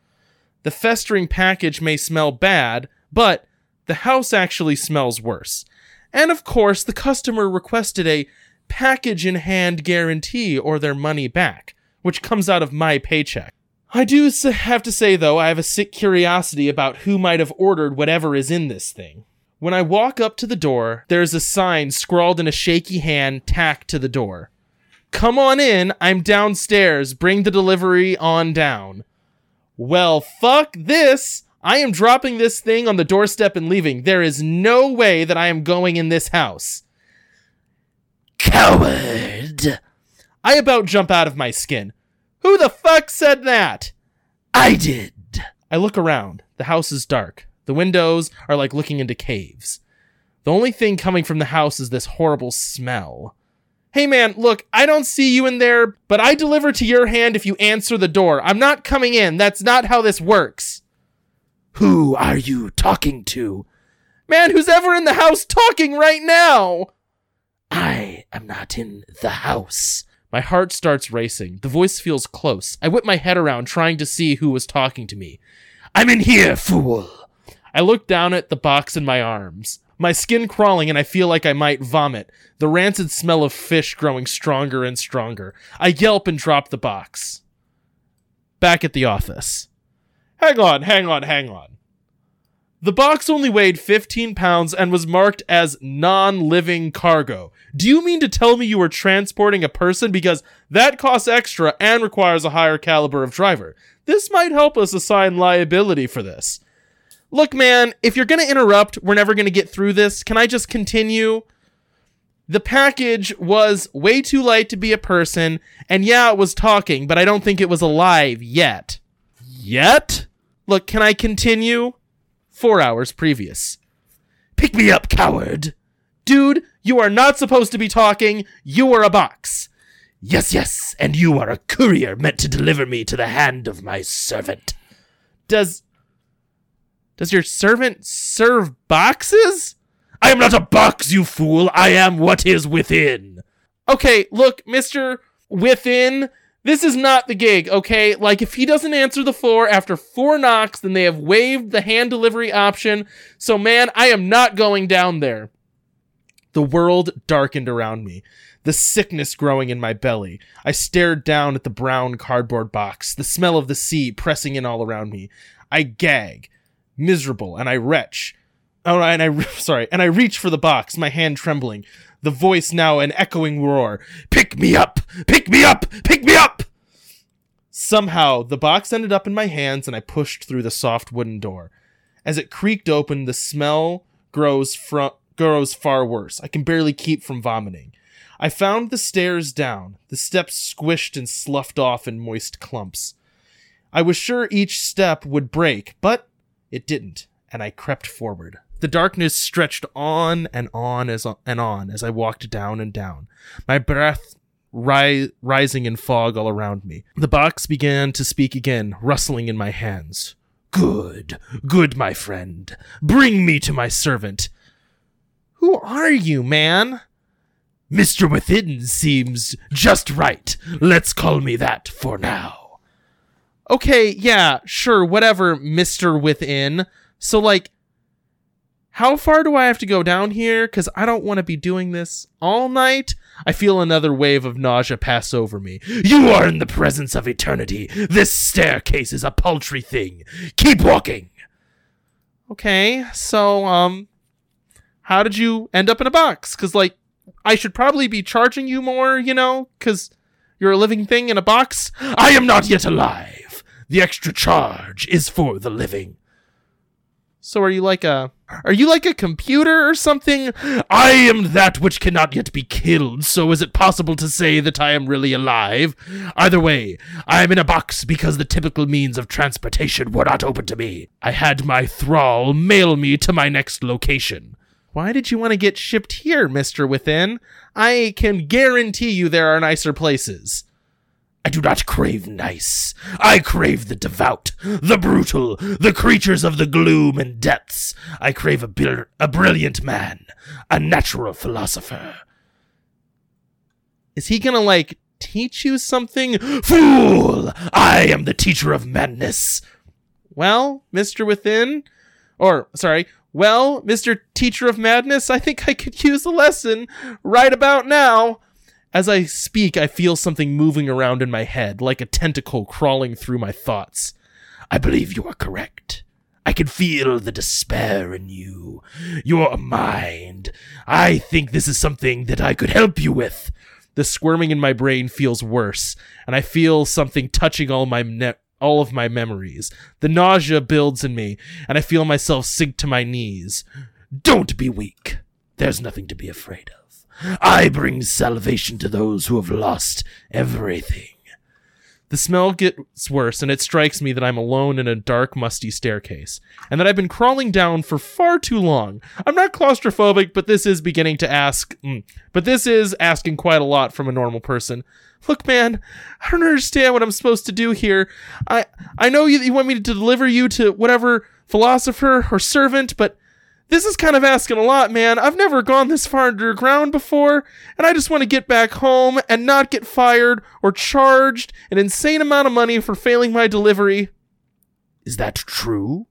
[0.65, 3.47] The festering package may smell bad, but
[3.87, 5.65] the house actually smells worse.
[6.13, 8.27] And of course, the customer requested a
[8.69, 13.53] package in hand guarantee or their money back, which comes out of my paycheck.
[13.95, 17.53] I do have to say, though, I have a sick curiosity about who might have
[17.57, 19.25] ordered whatever is in this thing.
[19.59, 23.47] When I walk up to the door, there's a sign scrawled in a shaky hand
[23.47, 24.51] tacked to the door.
[25.13, 29.05] Come on in, I'm downstairs, bring the delivery on down.
[29.79, 31.45] Well, fuck this!
[31.63, 34.03] I am dropping this thing on the doorstep and leaving.
[34.03, 36.83] There is no way that I am going in this house.
[38.39, 39.81] Coward!
[40.45, 41.95] I about jump out of my skin.
[42.41, 43.93] Who the fuck said that?
[44.53, 45.13] I did.
[45.71, 46.43] I look around.
[46.59, 47.46] The house is dark.
[47.67, 49.81] The windows are like looking into caves.
[50.45, 53.37] The only thing coming from the house is this horrible smell.
[53.93, 57.35] Hey man, look, I don't see you in there, but I deliver to your hand
[57.35, 58.43] if you answer the door.
[58.43, 59.37] I'm not coming in.
[59.37, 60.83] That's not how this works.
[61.73, 63.67] Who are you talking to?
[64.29, 66.89] Man, who's ever in the house talking right now?
[67.71, 70.05] I am not in the house.
[70.33, 71.61] My heart starts racing.
[71.63, 72.77] The voice feels close.
[72.83, 75.41] I whip my head around, trying to see who was talking to me.
[75.95, 77.26] I'm in here, fool.
[77.77, 79.81] I look down at the box in my arms.
[79.99, 82.31] My skin crawling, and I feel like I might vomit.
[82.59, 85.55] The rancid smell of fish growing stronger and stronger.
[85.79, 87.43] I yelp and drop the box.
[88.61, 89.69] Back at the office.
[90.39, 91.77] Hang on, hang on, hang on.
[92.81, 97.53] The box only weighed 15 pounds and was marked as non living cargo.
[97.77, 100.11] Do you mean to tell me you were transporting a person?
[100.11, 103.77] Because that costs extra and requires a higher caliber of driver.
[104.07, 106.61] This might help us assign liability for this.
[107.31, 110.23] Look, man, if you're going to interrupt, we're never going to get through this.
[110.23, 111.43] Can I just continue?
[112.49, 115.59] The package was way too light to be a person,
[115.89, 119.01] and yeah, it was talking, but I don't think it was alive yet.
[119.45, 120.27] Yet?
[120.69, 121.95] Look, can I continue?
[122.51, 123.79] Four hours previous.
[124.55, 125.75] Pick me up, coward!
[126.25, 128.45] Dude, you are not supposed to be talking.
[128.65, 129.69] You are a box.
[130.21, 133.83] Yes, yes, and you are a courier meant to deliver me to the hand of
[133.83, 134.75] my servant.
[135.49, 135.83] Does.
[137.17, 139.77] Does your servant serve boxes?
[140.21, 141.71] I am not a box, you fool.
[141.73, 143.41] I am what is within.
[143.89, 145.19] Okay, look, Mr.
[145.49, 146.29] Within,
[146.65, 148.17] this is not the gig, okay?
[148.17, 151.81] Like, if he doesn't answer the floor after four knocks, then they have waived the
[151.81, 153.07] hand delivery option.
[153.39, 155.51] So, man, I am not going down there.
[156.53, 158.23] The world darkened around me,
[158.65, 160.41] the sickness growing in my belly.
[160.65, 164.67] I stared down at the brown cardboard box, the smell of the sea pressing in
[164.67, 165.31] all around me.
[165.71, 166.49] I gag,
[166.97, 168.35] miserable, and I retch.
[168.85, 171.85] Oh, and I sorry, and I reach for the box, my hand trembling.
[172.23, 174.01] The voice now an echoing roar.
[174.31, 175.01] Pick me up!
[175.27, 175.87] Pick me up!
[176.05, 176.63] Pick me up!
[177.71, 181.39] Somehow, the box ended up in my hands and I pushed through the soft wooden
[181.39, 181.71] door.
[182.25, 186.41] As it creaked open, the smell grows from grows far worse.
[186.43, 187.93] I can barely keep from vomiting.
[188.41, 193.15] I found the stairs down, the steps squished and sloughed off in moist clumps.
[193.93, 196.29] I was sure each step would break, but
[196.71, 198.59] it didn't, and I crept forward.
[198.81, 203.29] The darkness stretched on and on as and on as I walked down and down,
[203.67, 204.37] my breath
[204.73, 207.05] ri- rising in fog all around me.
[207.17, 210.35] The box began to speak again, rustling in my hands.
[210.71, 212.77] Good, good, my friend.
[213.01, 214.51] Bring me to my servant.
[215.55, 217.01] Who are you, man?
[217.91, 218.31] Mr.
[218.31, 220.57] Within seems just right.
[220.81, 222.66] Let's call me that for now.
[223.69, 226.21] Okay, yeah, sure, whatever, Mr.
[226.21, 226.87] Within.
[227.19, 227.71] So, like,
[228.91, 230.67] how far do I have to go down here?
[230.67, 233.15] Because I don't want to be doing this all night.
[233.45, 235.81] I feel another wave of nausea pass over me.
[235.87, 237.89] You are in the presence of eternity.
[238.09, 240.23] This staircase is a paltry thing.
[240.57, 241.31] Keep walking.
[242.51, 244.09] Okay, so, um,
[245.03, 246.55] how did you end up in a box?
[246.55, 246.97] Because, like,
[247.45, 250.11] I should probably be charging you more, you know, because
[250.59, 251.91] you're a living thing in a box.
[252.01, 253.36] I am not yet alive.
[253.89, 256.17] The extra charge is for the living.
[257.41, 258.33] So are you like a
[258.65, 260.53] are you like a computer or something?
[260.91, 264.81] I am that which cannot yet be killed, so is it possible to say that
[264.81, 265.95] I am really alive?
[266.37, 270.43] Either way, I am in a box because the typical means of transportation were not
[270.43, 271.09] open to me.
[271.23, 274.57] I had my thrall mail me to my next location.
[274.93, 276.89] Why did you want to get shipped here, Mr.
[276.89, 277.39] Within?
[277.77, 280.65] I can guarantee you there are nicer places.
[281.47, 282.93] I do not crave nice.
[283.21, 287.95] I crave the devout, the brutal, the creatures of the gloom and depths.
[288.21, 290.27] I crave a, a brilliant man,
[290.69, 292.17] a natural philosopher.
[294.17, 296.37] Is he gonna, like, teach you something?
[296.65, 297.53] Fool!
[297.73, 299.63] I am the teacher of madness.
[300.35, 301.25] Well, Mr.
[301.25, 301.85] Within,
[302.41, 304.19] or, sorry, well, Mr.
[304.35, 306.89] Teacher of Madness, I think I could use a lesson
[307.23, 308.41] right about now.
[308.97, 313.15] As I speak, I feel something moving around in my head, like a tentacle crawling
[313.15, 314.15] through my thoughts.
[314.71, 316.03] I believe you are correct.
[316.47, 318.83] I can feel the despair in you,
[319.23, 320.51] your mind.
[320.87, 323.51] I think this is something that I could help you with.
[323.97, 325.95] The squirming in my brain feels worse,
[326.27, 329.71] and I feel something touching all my ne- all of my memories.
[330.01, 331.37] The nausea builds in me,
[331.69, 333.63] and I feel myself sink to my knees.
[334.23, 335.19] Don't be weak.
[335.59, 336.86] There's nothing to be afraid of.
[337.41, 341.09] I bring salvation to those who have lost everything.
[342.09, 345.73] The smell gets worse, and it strikes me that I'm alone in a dark, musty
[345.73, 346.41] staircase,
[346.71, 349.03] and that I've been crawling down for far too long.
[349.27, 351.77] I'm not claustrophobic, but this is beginning to ask.
[351.81, 354.85] Mm, but this is asking quite a lot from a normal person.
[355.27, 355.81] Look, man,
[356.21, 358.09] I don't understand what I'm supposed to do here.
[358.47, 358.67] I
[358.99, 363.17] I know you, you want me to deliver you to whatever philosopher or servant, but
[363.69, 365.19] this is kind of asking a lot, man.
[365.19, 367.45] I've never gone this far underground before,
[367.77, 371.79] and I just want to get back home and not get fired or charged an
[371.79, 374.11] insane amount of money for failing my delivery.
[375.05, 376.07] Is that true?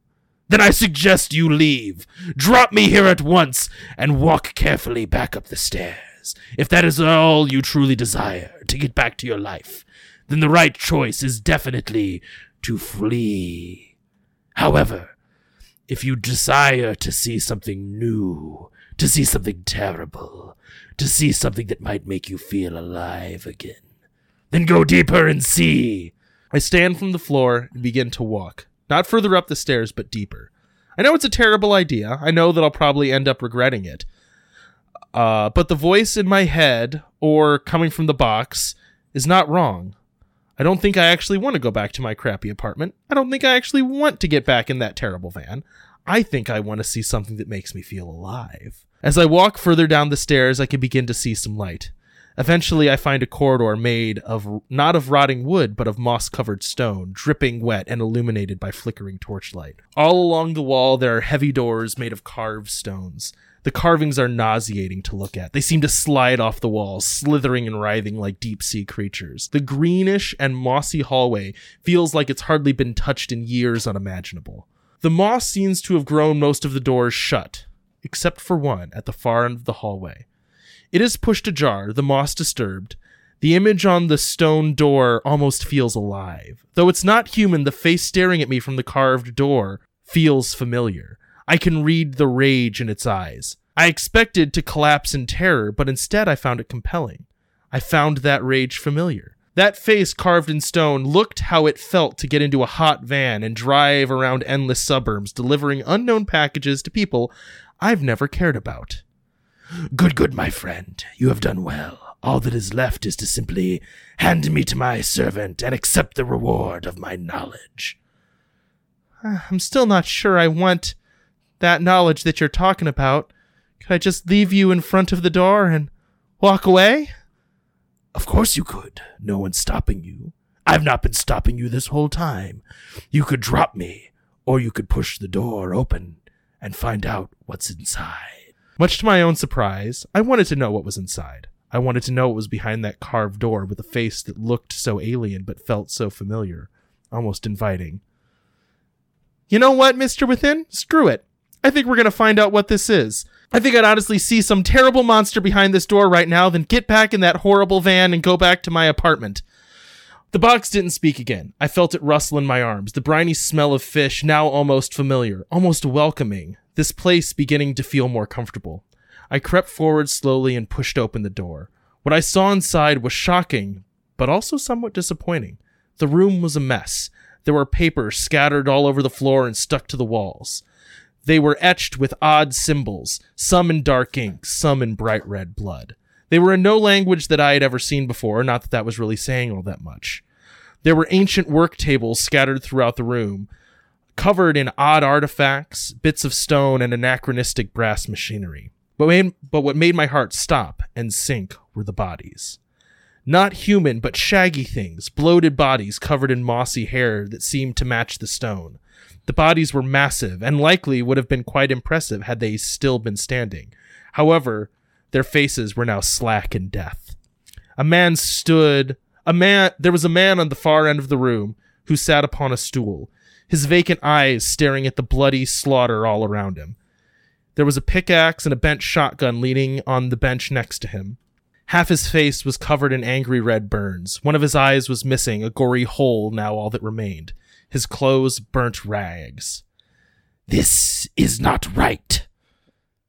[0.48, 2.06] Then I suggest you leave.
[2.36, 6.36] Drop me here at once and walk carefully back up the stairs.
[6.58, 9.86] If that is all you truly desire to get back to your life,
[10.28, 12.22] then the right choice is definitely
[12.64, 13.98] to flee.
[14.56, 15.15] However,
[15.88, 20.58] if you desire to see something new, to see something terrible,
[20.98, 23.76] to see something that might make you feel alive again,
[24.52, 26.14] then go deeper and see.
[26.52, 30.12] I stand from the floor and begin to walk, not further up the stairs, but
[30.12, 30.52] deeper.
[30.98, 32.18] I know it's a terrible idea.
[32.22, 34.06] I know that I'll probably end up regretting it.
[35.14, 38.76] Uh, but the voice in my head, or coming from the box,
[39.14, 39.96] is not wrong.
[40.58, 42.96] I don't think I actually want to go back to my crappy apartment.
[43.10, 45.64] I don't think I actually want to get back in that terrible van.
[46.08, 48.86] I think I want to see something that makes me feel alive.
[49.04, 51.92] As I walk further down the stairs, I can begin to see some light.
[52.38, 56.64] Eventually, I find a corridor made of not of rotting wood, but of moss covered
[56.64, 59.78] stone, dripping wet and illuminated by flickering torchlight.
[59.96, 63.32] All along the wall, there are heavy doors made of carved stones.
[63.66, 65.54] The carvings are nauseating to look at.
[65.54, 69.48] They seem to slide off the walls, slithering and writhing like deep sea creatures.
[69.48, 74.68] The greenish and mossy hallway feels like it's hardly been touched in years unimaginable.
[75.02, 77.66] The moss seems to have grown most of the doors shut,
[78.04, 80.28] except for one at the far end of the hallway.
[80.92, 82.98] It is pushed ajar, the moss disturbed.
[83.40, 86.64] The image on the stone door almost feels alive.
[86.76, 91.18] Though it's not human, the face staring at me from the carved door feels familiar.
[91.48, 93.58] I can read the rage in its eyes.
[93.78, 97.26] I expected to collapse in terror, but instead I found it compelling.
[97.72, 99.36] I found that rage familiar.
[99.56, 103.42] That face carved in stone looked how it felt to get into a hot van
[103.44, 107.32] and drive around endless suburbs, delivering unknown packages to people
[107.80, 109.04] I've never cared about.
[109.96, 111.04] Good, good, my friend.
[111.18, 112.18] You have done well.
[112.22, 113.82] All that is left is to simply
[114.18, 118.00] hand me to my servant and accept the reward of my knowledge.
[119.24, 120.96] I'm still not sure I want
[121.60, 123.32] that knowledge that you're talking about.
[123.80, 125.90] Could I just leave you in front of the door and
[126.42, 127.10] walk away?
[128.14, 129.02] Of course you could.
[129.20, 130.32] No one's stopping you.
[130.66, 132.64] I've not been stopping you this whole time.
[133.12, 134.12] You could drop me,
[134.46, 136.18] or you could push the door open
[136.62, 138.54] and find out what's inside.
[138.80, 141.48] Much to my own surprise, I wanted to know what was inside.
[141.72, 144.74] I wanted to know what was behind that carved door with a face that looked
[144.74, 146.70] so alien but felt so familiar,
[147.12, 148.02] almost inviting.
[149.50, 150.28] You know what, Mr.
[150.28, 150.66] Within?
[150.70, 151.26] Screw it.
[151.66, 153.26] I think we're going to find out what this is.
[153.52, 156.86] I think I'd honestly see some terrible monster behind this door right now, then get
[156.86, 159.42] back in that horrible van and go back to my apartment.
[160.30, 161.54] The box didn't speak again.
[161.60, 165.48] I felt it rustle in my arms, the briny smell of fish now almost familiar,
[165.52, 168.84] almost welcoming, this place beginning to feel more comfortable.
[169.32, 171.72] I crept forward slowly and pushed open the door.
[172.04, 173.84] What I saw inside was shocking,
[174.18, 175.58] but also somewhat disappointing.
[175.98, 177.10] The room was a mess.
[177.44, 180.62] There were papers scattered all over the floor and stuck to the walls.
[181.26, 185.96] They were etched with odd symbols, some in dark ink, some in bright red blood.
[186.30, 189.00] They were in no language that I had ever seen before, not that that was
[189.00, 190.24] really saying all that much.
[190.84, 193.48] There were ancient work tables scattered throughout the room,
[194.16, 198.72] covered in odd artifacts, bits of stone, and anachronistic brass machinery.
[198.98, 202.60] But, made, but what made my heart stop and sink were the bodies.
[203.26, 208.20] Not human, but shaggy things, bloated bodies covered in mossy hair that seemed to match
[208.20, 208.78] the stone.
[209.26, 213.18] The bodies were massive and likely would have been quite impressive had they still been
[213.18, 213.74] standing.
[214.14, 214.70] However,
[215.12, 217.16] their faces were now slack in death.
[217.78, 221.18] A man stood, a man, there was a man on the far end of the
[221.18, 223.10] room who sat upon a stool,
[223.48, 226.76] his vacant eyes staring at the bloody slaughter all around him.
[227.56, 231.18] There was a pickaxe and a bent shotgun leaning on the bench next to him.
[231.68, 234.24] Half his face was covered in angry red burns.
[234.24, 237.34] One of his eyes was missing, a gory hole now all that remained.
[237.76, 239.64] His clothes burnt rags.
[240.48, 242.26] This is not right.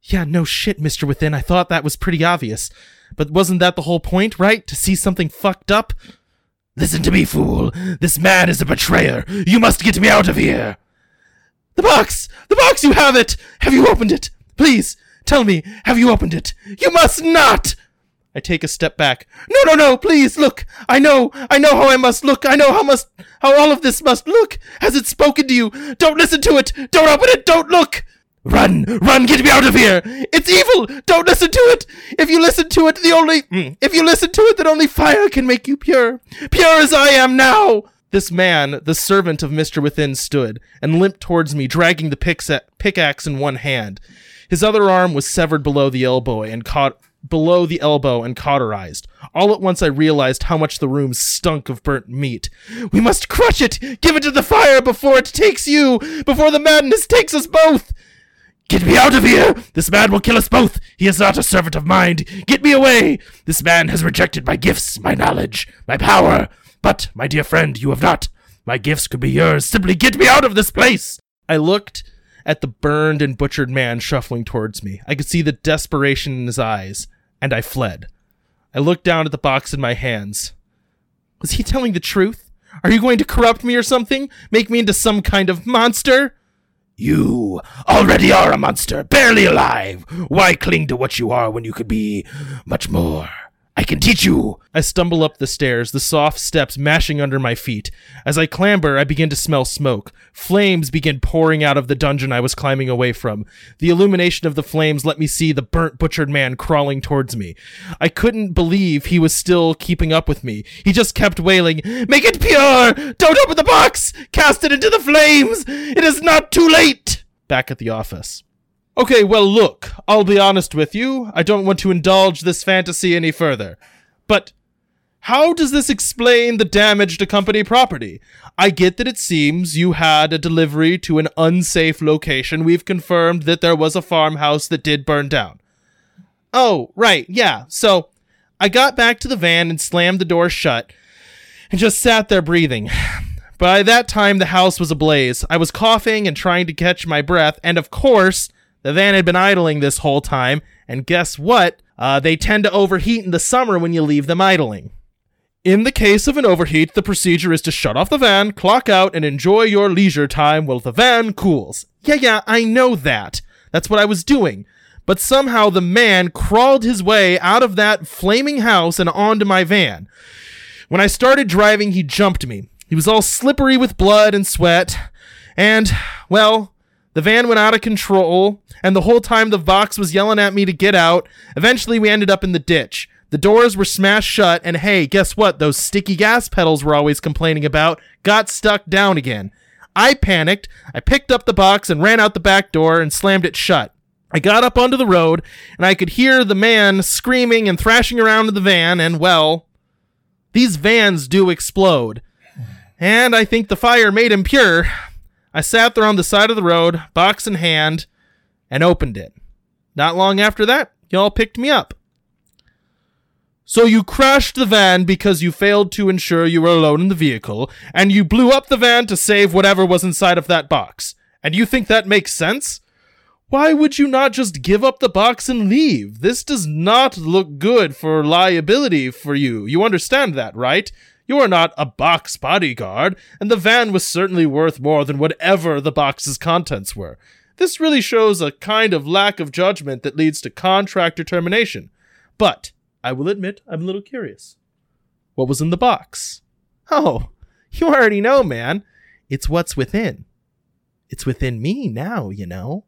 [0.03, 1.05] Yeah, no shit, Mr.
[1.05, 1.35] Within.
[1.35, 2.69] I thought that was pretty obvious.
[3.15, 4.67] But wasn't that the whole point, right?
[4.67, 5.93] To see something fucked up?
[6.75, 7.71] Listen to me, fool.
[8.01, 9.25] This man is a betrayer.
[9.29, 10.79] You must get me out of here.
[11.77, 12.29] The box!
[12.49, 12.83] The box!
[12.83, 13.37] You have it!
[13.61, 14.31] Have you opened it?
[14.57, 16.55] Please, tell me, have you opened it?
[16.81, 17.77] You must not!
[18.37, 19.27] I take a step back.
[19.49, 20.67] No, no, no, please, look!
[20.91, 22.45] I know, I know how I must look.
[22.45, 23.09] I know how must,
[23.41, 24.59] how all of this must look.
[24.83, 25.71] Has it spoken to you?
[25.95, 26.71] Don't listen to it!
[26.91, 27.47] Don't open it!
[27.47, 28.05] Don't look!
[28.45, 28.85] Run!
[28.85, 29.25] Run!
[29.25, 30.03] Get me out of here!
[30.05, 31.01] It's evil!
[31.07, 31.87] Don't listen to it!
[32.19, 33.43] If you listen to it, the only.
[33.45, 36.21] Mm, if you listen to it, then only fire can make you pure.
[36.51, 37.85] Pure as I am now!
[38.11, 39.83] This man, the servant of Mr.
[39.83, 43.99] Within, stood and limped towards me, dragging the pickaxe in one hand.
[44.51, 46.99] His other arm was severed below the elbow and caught
[47.29, 49.07] below the elbow and cauterized.
[49.35, 52.51] All at once I realized how much the room stunk of burnt meat.
[52.93, 53.79] We must crush it!
[54.01, 55.99] Give it to the fire before it takes you!
[56.25, 57.93] Before the madness takes us both!
[58.69, 59.55] Get me out of here!
[59.75, 60.81] This man will kill us both!
[60.97, 62.17] He is not a servant of mine!
[62.47, 63.19] Get me away!
[63.45, 66.49] This man has rejected my gifts, my knowledge, my power!
[66.83, 68.29] But, my dear friend, you have not.
[68.65, 69.65] My gifts could be yours.
[69.65, 71.21] Simply get me out of this place!
[71.49, 72.03] I looked
[72.45, 75.01] at the burned and butchered man shuffling towards me.
[75.07, 77.09] I could see the desperation in his eyes,
[77.41, 78.07] and I fled.
[78.75, 80.53] I looked down at the box in my hands.
[81.41, 82.51] Was he telling the truth?
[82.85, 84.29] Are you going to corrupt me or something?
[84.51, 86.35] Make me into some kind of monster?
[86.97, 90.05] You already are a monster, barely alive.
[90.29, 92.27] Why cling to what you are when you could be
[92.65, 93.29] much more?
[93.79, 94.59] I can teach you.
[94.73, 97.91] I stumble up the stairs, the soft steps mashing under my feet.
[98.25, 100.13] As I clamber, I begin to smell smoke.
[100.33, 103.45] Flames begin pouring out of the dungeon I was climbing away from.
[103.79, 107.55] The illumination of the flames let me see the burnt, butchered man crawling towards me.
[108.01, 110.65] I couldn't believe he was still keeping up with me.
[110.83, 112.95] He just kept wailing, Make it pure!
[113.15, 114.15] Don't open the box!
[114.33, 115.67] Cast it into the flames!
[115.69, 117.25] It is not too late!
[117.47, 118.43] Back at the office.
[118.99, 121.31] Okay, well, look, I'll be honest with you.
[121.35, 123.77] I don't want to indulge this fantasy any further.
[124.27, 124.53] But
[125.21, 128.21] how does this explain the damage to company property?
[128.57, 132.65] I get that it seems you had a delivery to an unsafe location.
[132.65, 135.61] We've confirmed that there was a farmhouse that did burn down.
[136.55, 137.65] Oh, right, yeah.
[137.69, 138.09] So
[138.59, 140.91] I got back to the van and slammed the door shut
[141.71, 142.89] and just sat there breathing.
[143.59, 145.45] By that time, the house was ablaze.
[145.51, 148.51] I was coughing and trying to catch my breath, and of course,
[148.87, 151.83] the van had been idling this whole time, and guess what?
[151.99, 154.93] Uh, they tend to overheat in the summer when you leave them idling.
[155.65, 158.89] In the case of an overheat, the procedure is to shut off the van, clock
[158.89, 161.87] out, and enjoy your leisure time while the van cools.
[162.03, 163.43] Yeah, yeah, I know that.
[163.73, 164.67] That's what I was doing.
[165.05, 169.65] But somehow the man crawled his way out of that flaming house and onto my
[169.65, 170.07] van.
[170.89, 172.69] When I started driving, he jumped me.
[172.87, 174.97] He was all slippery with blood and sweat.
[175.57, 175.91] And,
[176.29, 176.73] well,
[177.17, 180.53] the van went out of control, and the whole time the Vox was yelling at
[180.53, 181.27] me to get out.
[181.57, 183.09] Eventually, we ended up in the ditch.
[183.31, 185.59] The doors were smashed shut, and hey, guess what?
[185.59, 189.51] Those sticky gas pedals we're always complaining about got stuck down again.
[189.97, 190.69] I panicked.
[190.95, 193.95] I picked up the box and ran out the back door and slammed it shut.
[194.31, 195.43] I got up onto the road,
[195.79, 199.65] and I could hear the man screaming and thrashing around in the van, and well,
[200.53, 202.21] these vans do explode.
[203.01, 204.87] And I think the fire made him pure.
[205.57, 208.05] I sat there on the side of the road, box in hand,
[208.71, 209.33] and opened it.
[209.95, 211.95] Not long after that, y'all picked me up.
[213.65, 217.15] So you crashed the van because you failed to ensure you were alone in the
[217.15, 221.15] vehicle, and you blew up the van to save whatever was inside of that box.
[221.43, 222.83] And you think that makes sense?
[223.49, 226.21] Why would you not just give up the box and leave?
[226.21, 229.65] This does not look good for liability for you.
[229.65, 230.93] You understand that, right?
[231.27, 235.81] You are not a box bodyguard, and the van was certainly worth more than whatever
[235.81, 237.19] the box's contents were.
[237.57, 241.91] This really shows a kind of lack of judgment that leads to contract termination.
[242.39, 242.73] But
[243.03, 244.57] I will admit I'm a little curious.
[245.35, 246.43] What was in the box?
[246.91, 247.31] Oh,
[247.73, 248.85] you already know, man.
[249.29, 250.27] It's what's within.
[251.09, 252.85] It's within me now, you know.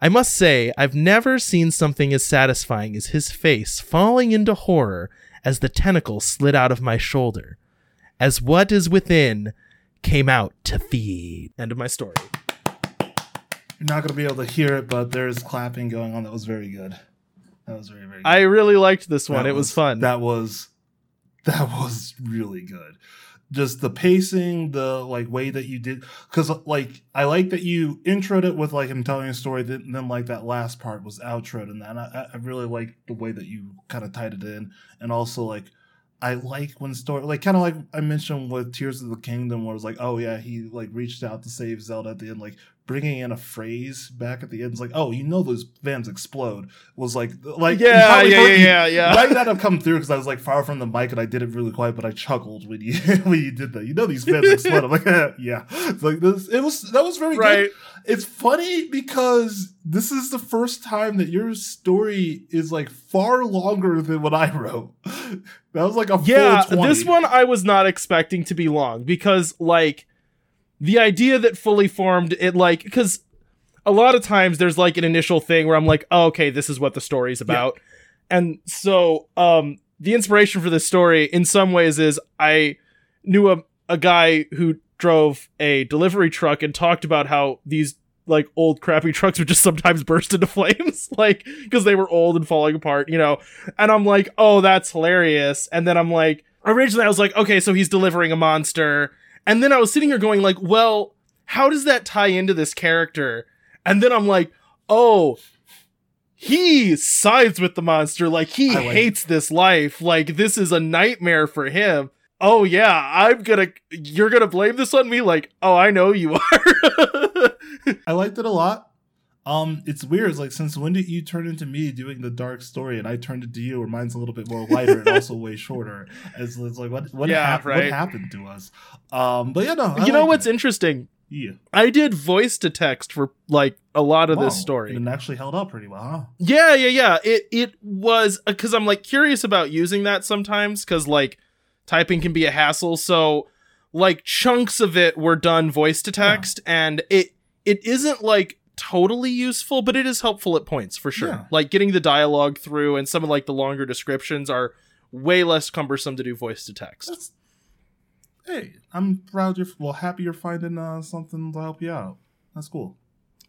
[0.00, 5.08] I must say, I've never seen something as satisfying as his face falling into horror
[5.44, 7.58] as the tentacle slid out of my shoulder,
[8.18, 9.52] as what is within
[10.02, 11.52] came out to feed.
[11.58, 12.14] End of my story.
[13.78, 16.24] You're not going to be able to hear it, but there's clapping going on.
[16.24, 16.96] That was very good.
[17.66, 18.28] That was very, very good.
[18.28, 19.42] I really liked this one.
[19.42, 20.00] That it was, fun.
[20.00, 20.68] That was
[21.44, 22.96] that was really good.
[23.50, 28.00] Just the pacing, the like way that you did, because like I like that you
[28.04, 31.20] introed it with like him telling a story, then, then like that last part was
[31.20, 34.42] outroed, and that I, I really like the way that you kind of tied it
[34.42, 35.64] in, and also like
[36.22, 39.64] I like when story like kind of like I mentioned with Tears of the Kingdom,
[39.64, 42.40] where it's like, oh yeah, he like reached out to save Zelda at the end,
[42.40, 42.56] like
[42.86, 44.72] bringing in a phrase back at the end.
[44.72, 46.68] It's like, oh, you know those vans explode.
[46.96, 49.14] Was like, like yeah, yeah, yeah, yeah, yeah.
[49.14, 51.26] Might not have come through because I was like far from the mic and I
[51.26, 53.86] did it really quiet, but I chuckled when you when you did that.
[53.86, 54.84] You know these vans explode.
[54.84, 55.04] I'm like,
[55.38, 55.64] yeah.
[55.70, 56.48] It's like this.
[56.48, 57.42] It was that was very good.
[57.42, 57.70] right.
[58.06, 64.02] It's funny because this is the first time that your story is like far longer
[64.02, 64.92] than what I wrote.
[65.72, 66.88] That was like a Yeah, full 20.
[66.94, 70.06] this one I was not expecting to be long because like
[70.80, 73.20] the idea that fully formed it like because
[73.86, 76.70] a lot of times there's like an initial thing where I'm like, oh, okay, this
[76.70, 77.78] is what the story's about.
[78.30, 82.76] And so um the inspiration for this story in some ways is I
[83.22, 87.96] knew a a guy who drove a delivery truck and talked about how these
[88.26, 92.36] like old crappy trucks would just sometimes burst into flames like because they were old
[92.36, 93.38] and falling apart, you know.
[93.78, 97.60] And I'm like, "Oh, that's hilarious." And then I'm like, originally I was like, "Okay,
[97.60, 99.12] so he's delivering a monster."
[99.46, 101.14] And then I was sitting here going like, "Well,
[101.46, 103.46] how does that tie into this character?"
[103.84, 104.50] And then I'm like,
[104.88, 105.38] "Oh,
[106.34, 110.00] he sides with the monster like he like- hates this life.
[110.00, 113.68] Like this is a nightmare for him." Oh yeah, I'm gonna.
[113.90, 115.20] You're gonna blame this on me?
[115.20, 117.50] Like, oh, I know you are.
[118.06, 118.90] I liked it a lot.
[119.46, 120.30] Um, it's weird.
[120.30, 123.16] It's like since when did you turn into me doing the dark story, and I
[123.16, 126.08] turned into you, where mine's a little bit more lighter and also way shorter.
[126.38, 128.70] It's, it's like what what, Yeah, hap- what happened to us?
[129.12, 129.94] Um, but yeah, no.
[129.98, 130.50] I you know what's it.
[130.50, 131.08] interesting?
[131.28, 131.52] yeah.
[131.72, 134.94] I did voice to text for like a lot of Wow, this story.
[134.96, 136.02] and it actually held up pretty well.
[136.02, 136.20] Huh?
[136.38, 137.18] Yeah, yeah, yeah.
[137.24, 141.36] It it was because I'm like curious about using that sometimes because like
[141.86, 142.96] typing can be a hassle.
[142.96, 143.48] So
[143.92, 147.34] like chunks of it were done voice to text, and it
[147.64, 151.28] it isn't like totally useful, but it is helpful at points for sure.
[151.28, 151.44] Yeah.
[151.50, 154.72] Like getting the dialogue through, and some of like the longer descriptions are
[155.12, 157.08] way less cumbersome to do voice to text.
[157.08, 157.32] That's,
[158.46, 162.18] hey, I'm proud you're well happy you're finding uh, something to help you out.
[162.54, 162.96] That's cool.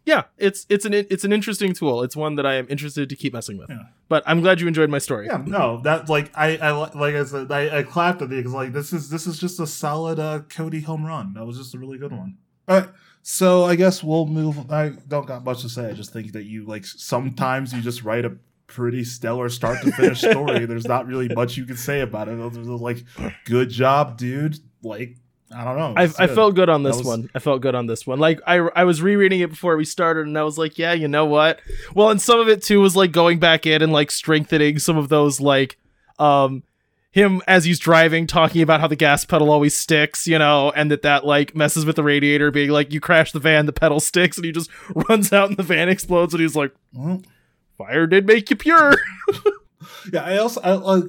[0.06, 2.04] Yeah, it's it's an it's an interesting tool.
[2.04, 3.68] It's one that I am interested to keep messing with.
[3.68, 3.86] Yeah.
[4.08, 5.26] But I'm glad you enjoyed my story.
[5.26, 8.52] Yeah, no, that like I, I like I said, I, I clapped at it because
[8.52, 11.34] like this is this is just a solid uh, Cody home run.
[11.34, 12.38] That was just a really good one.
[12.68, 12.88] All right,
[13.28, 14.70] so I guess we'll move.
[14.70, 15.88] I don't got much to say.
[15.88, 18.36] I just think that you like sometimes you just write a
[18.68, 20.64] pretty stellar start to finish story.
[20.64, 22.38] There's not really much you can say about it.
[22.38, 23.02] Other than like,
[23.44, 24.60] good job, dude.
[24.80, 25.16] Like
[25.52, 25.94] I don't know.
[25.96, 27.28] I, I felt good on this was- one.
[27.34, 28.20] I felt good on this one.
[28.20, 31.08] Like I, I was rereading it before we started, and I was like, yeah, you
[31.08, 31.58] know what?
[31.96, 34.96] Well, and some of it too was like going back in and like strengthening some
[34.96, 35.78] of those like,
[36.20, 36.62] um,
[37.16, 40.90] him as he's driving talking about how the gas pedal always sticks, you know, and
[40.90, 44.00] that that like messes with the radiator, being like, you crash the van, the pedal
[44.00, 44.70] sticks, and he just
[45.08, 47.22] runs out and the van explodes, and he's like, Well,
[47.78, 48.94] fire did make you pure.
[50.12, 51.04] yeah, I also I like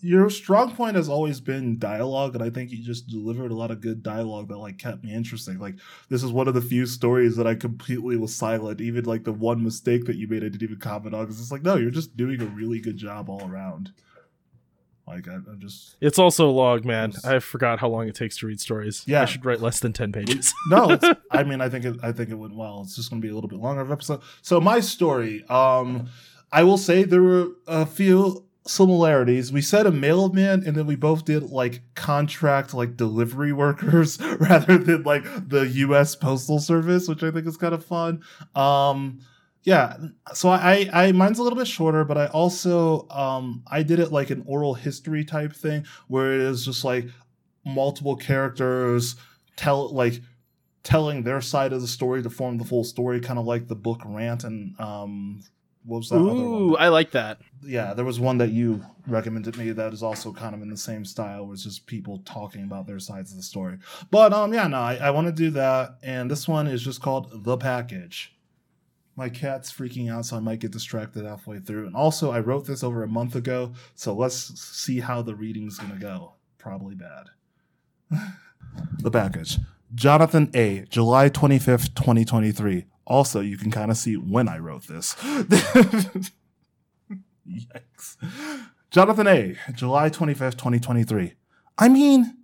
[0.00, 3.70] your strong point has always been dialogue, and I think you just delivered a lot
[3.70, 5.58] of good dialogue that like kept me interesting.
[5.58, 5.76] Like
[6.10, 8.82] this is one of the few stories that I completely was silent.
[8.82, 11.50] Even like the one mistake that you made, I didn't even comment on because it's
[11.50, 13.92] like no, you're just doing a really good job all around.
[15.08, 17.12] Like I, I'm just it's also long, man.
[17.24, 19.04] I forgot how long it takes to read stories.
[19.06, 19.22] Yeah.
[19.22, 20.54] I should write less than ten pages.
[20.68, 20.98] no.
[21.30, 22.82] I mean, I think it, I think it went well.
[22.84, 24.20] It's just going to be a little bit longer of episode.
[24.42, 26.08] So my story, um,
[26.52, 29.50] I will say there were a few similarities.
[29.52, 34.78] We said a mailman, and then we both did like contract like delivery workers rather
[34.78, 36.14] than like the U.S.
[36.14, 38.22] Postal Service, which I think is kind of fun.
[38.54, 39.20] Um,
[39.68, 39.98] yeah,
[40.32, 44.10] so I, I mine's a little bit shorter, but I also um I did it
[44.10, 47.04] like an oral history type thing where it is just like
[47.66, 49.16] multiple characters
[49.56, 50.22] tell like
[50.84, 53.74] telling their side of the story to form the full story, kind of like the
[53.74, 55.42] book Rant and um,
[55.84, 56.16] what was that?
[56.16, 56.76] other Ooh?
[56.76, 57.38] I like that.
[57.62, 60.78] Yeah, there was one that you recommended me that is also kind of in the
[60.78, 63.76] same style, where it's just people talking about their sides of the story.
[64.10, 67.02] But um, yeah, no, I, I want to do that, and this one is just
[67.02, 68.32] called The Package.
[69.18, 71.88] My cat's freaking out, so I might get distracted halfway through.
[71.88, 75.76] And also, I wrote this over a month ago, so let's see how the reading's
[75.76, 76.34] gonna go.
[76.56, 77.30] Probably bad.
[79.00, 79.58] the package.
[79.92, 80.84] Jonathan A.
[80.88, 82.84] July 25th, 2023.
[83.06, 85.14] Also, you can kind of see when I wrote this.
[85.16, 86.30] Yikes.
[88.92, 89.56] Jonathan A.
[89.74, 91.34] July 25th, 2023.
[91.76, 92.37] I mean,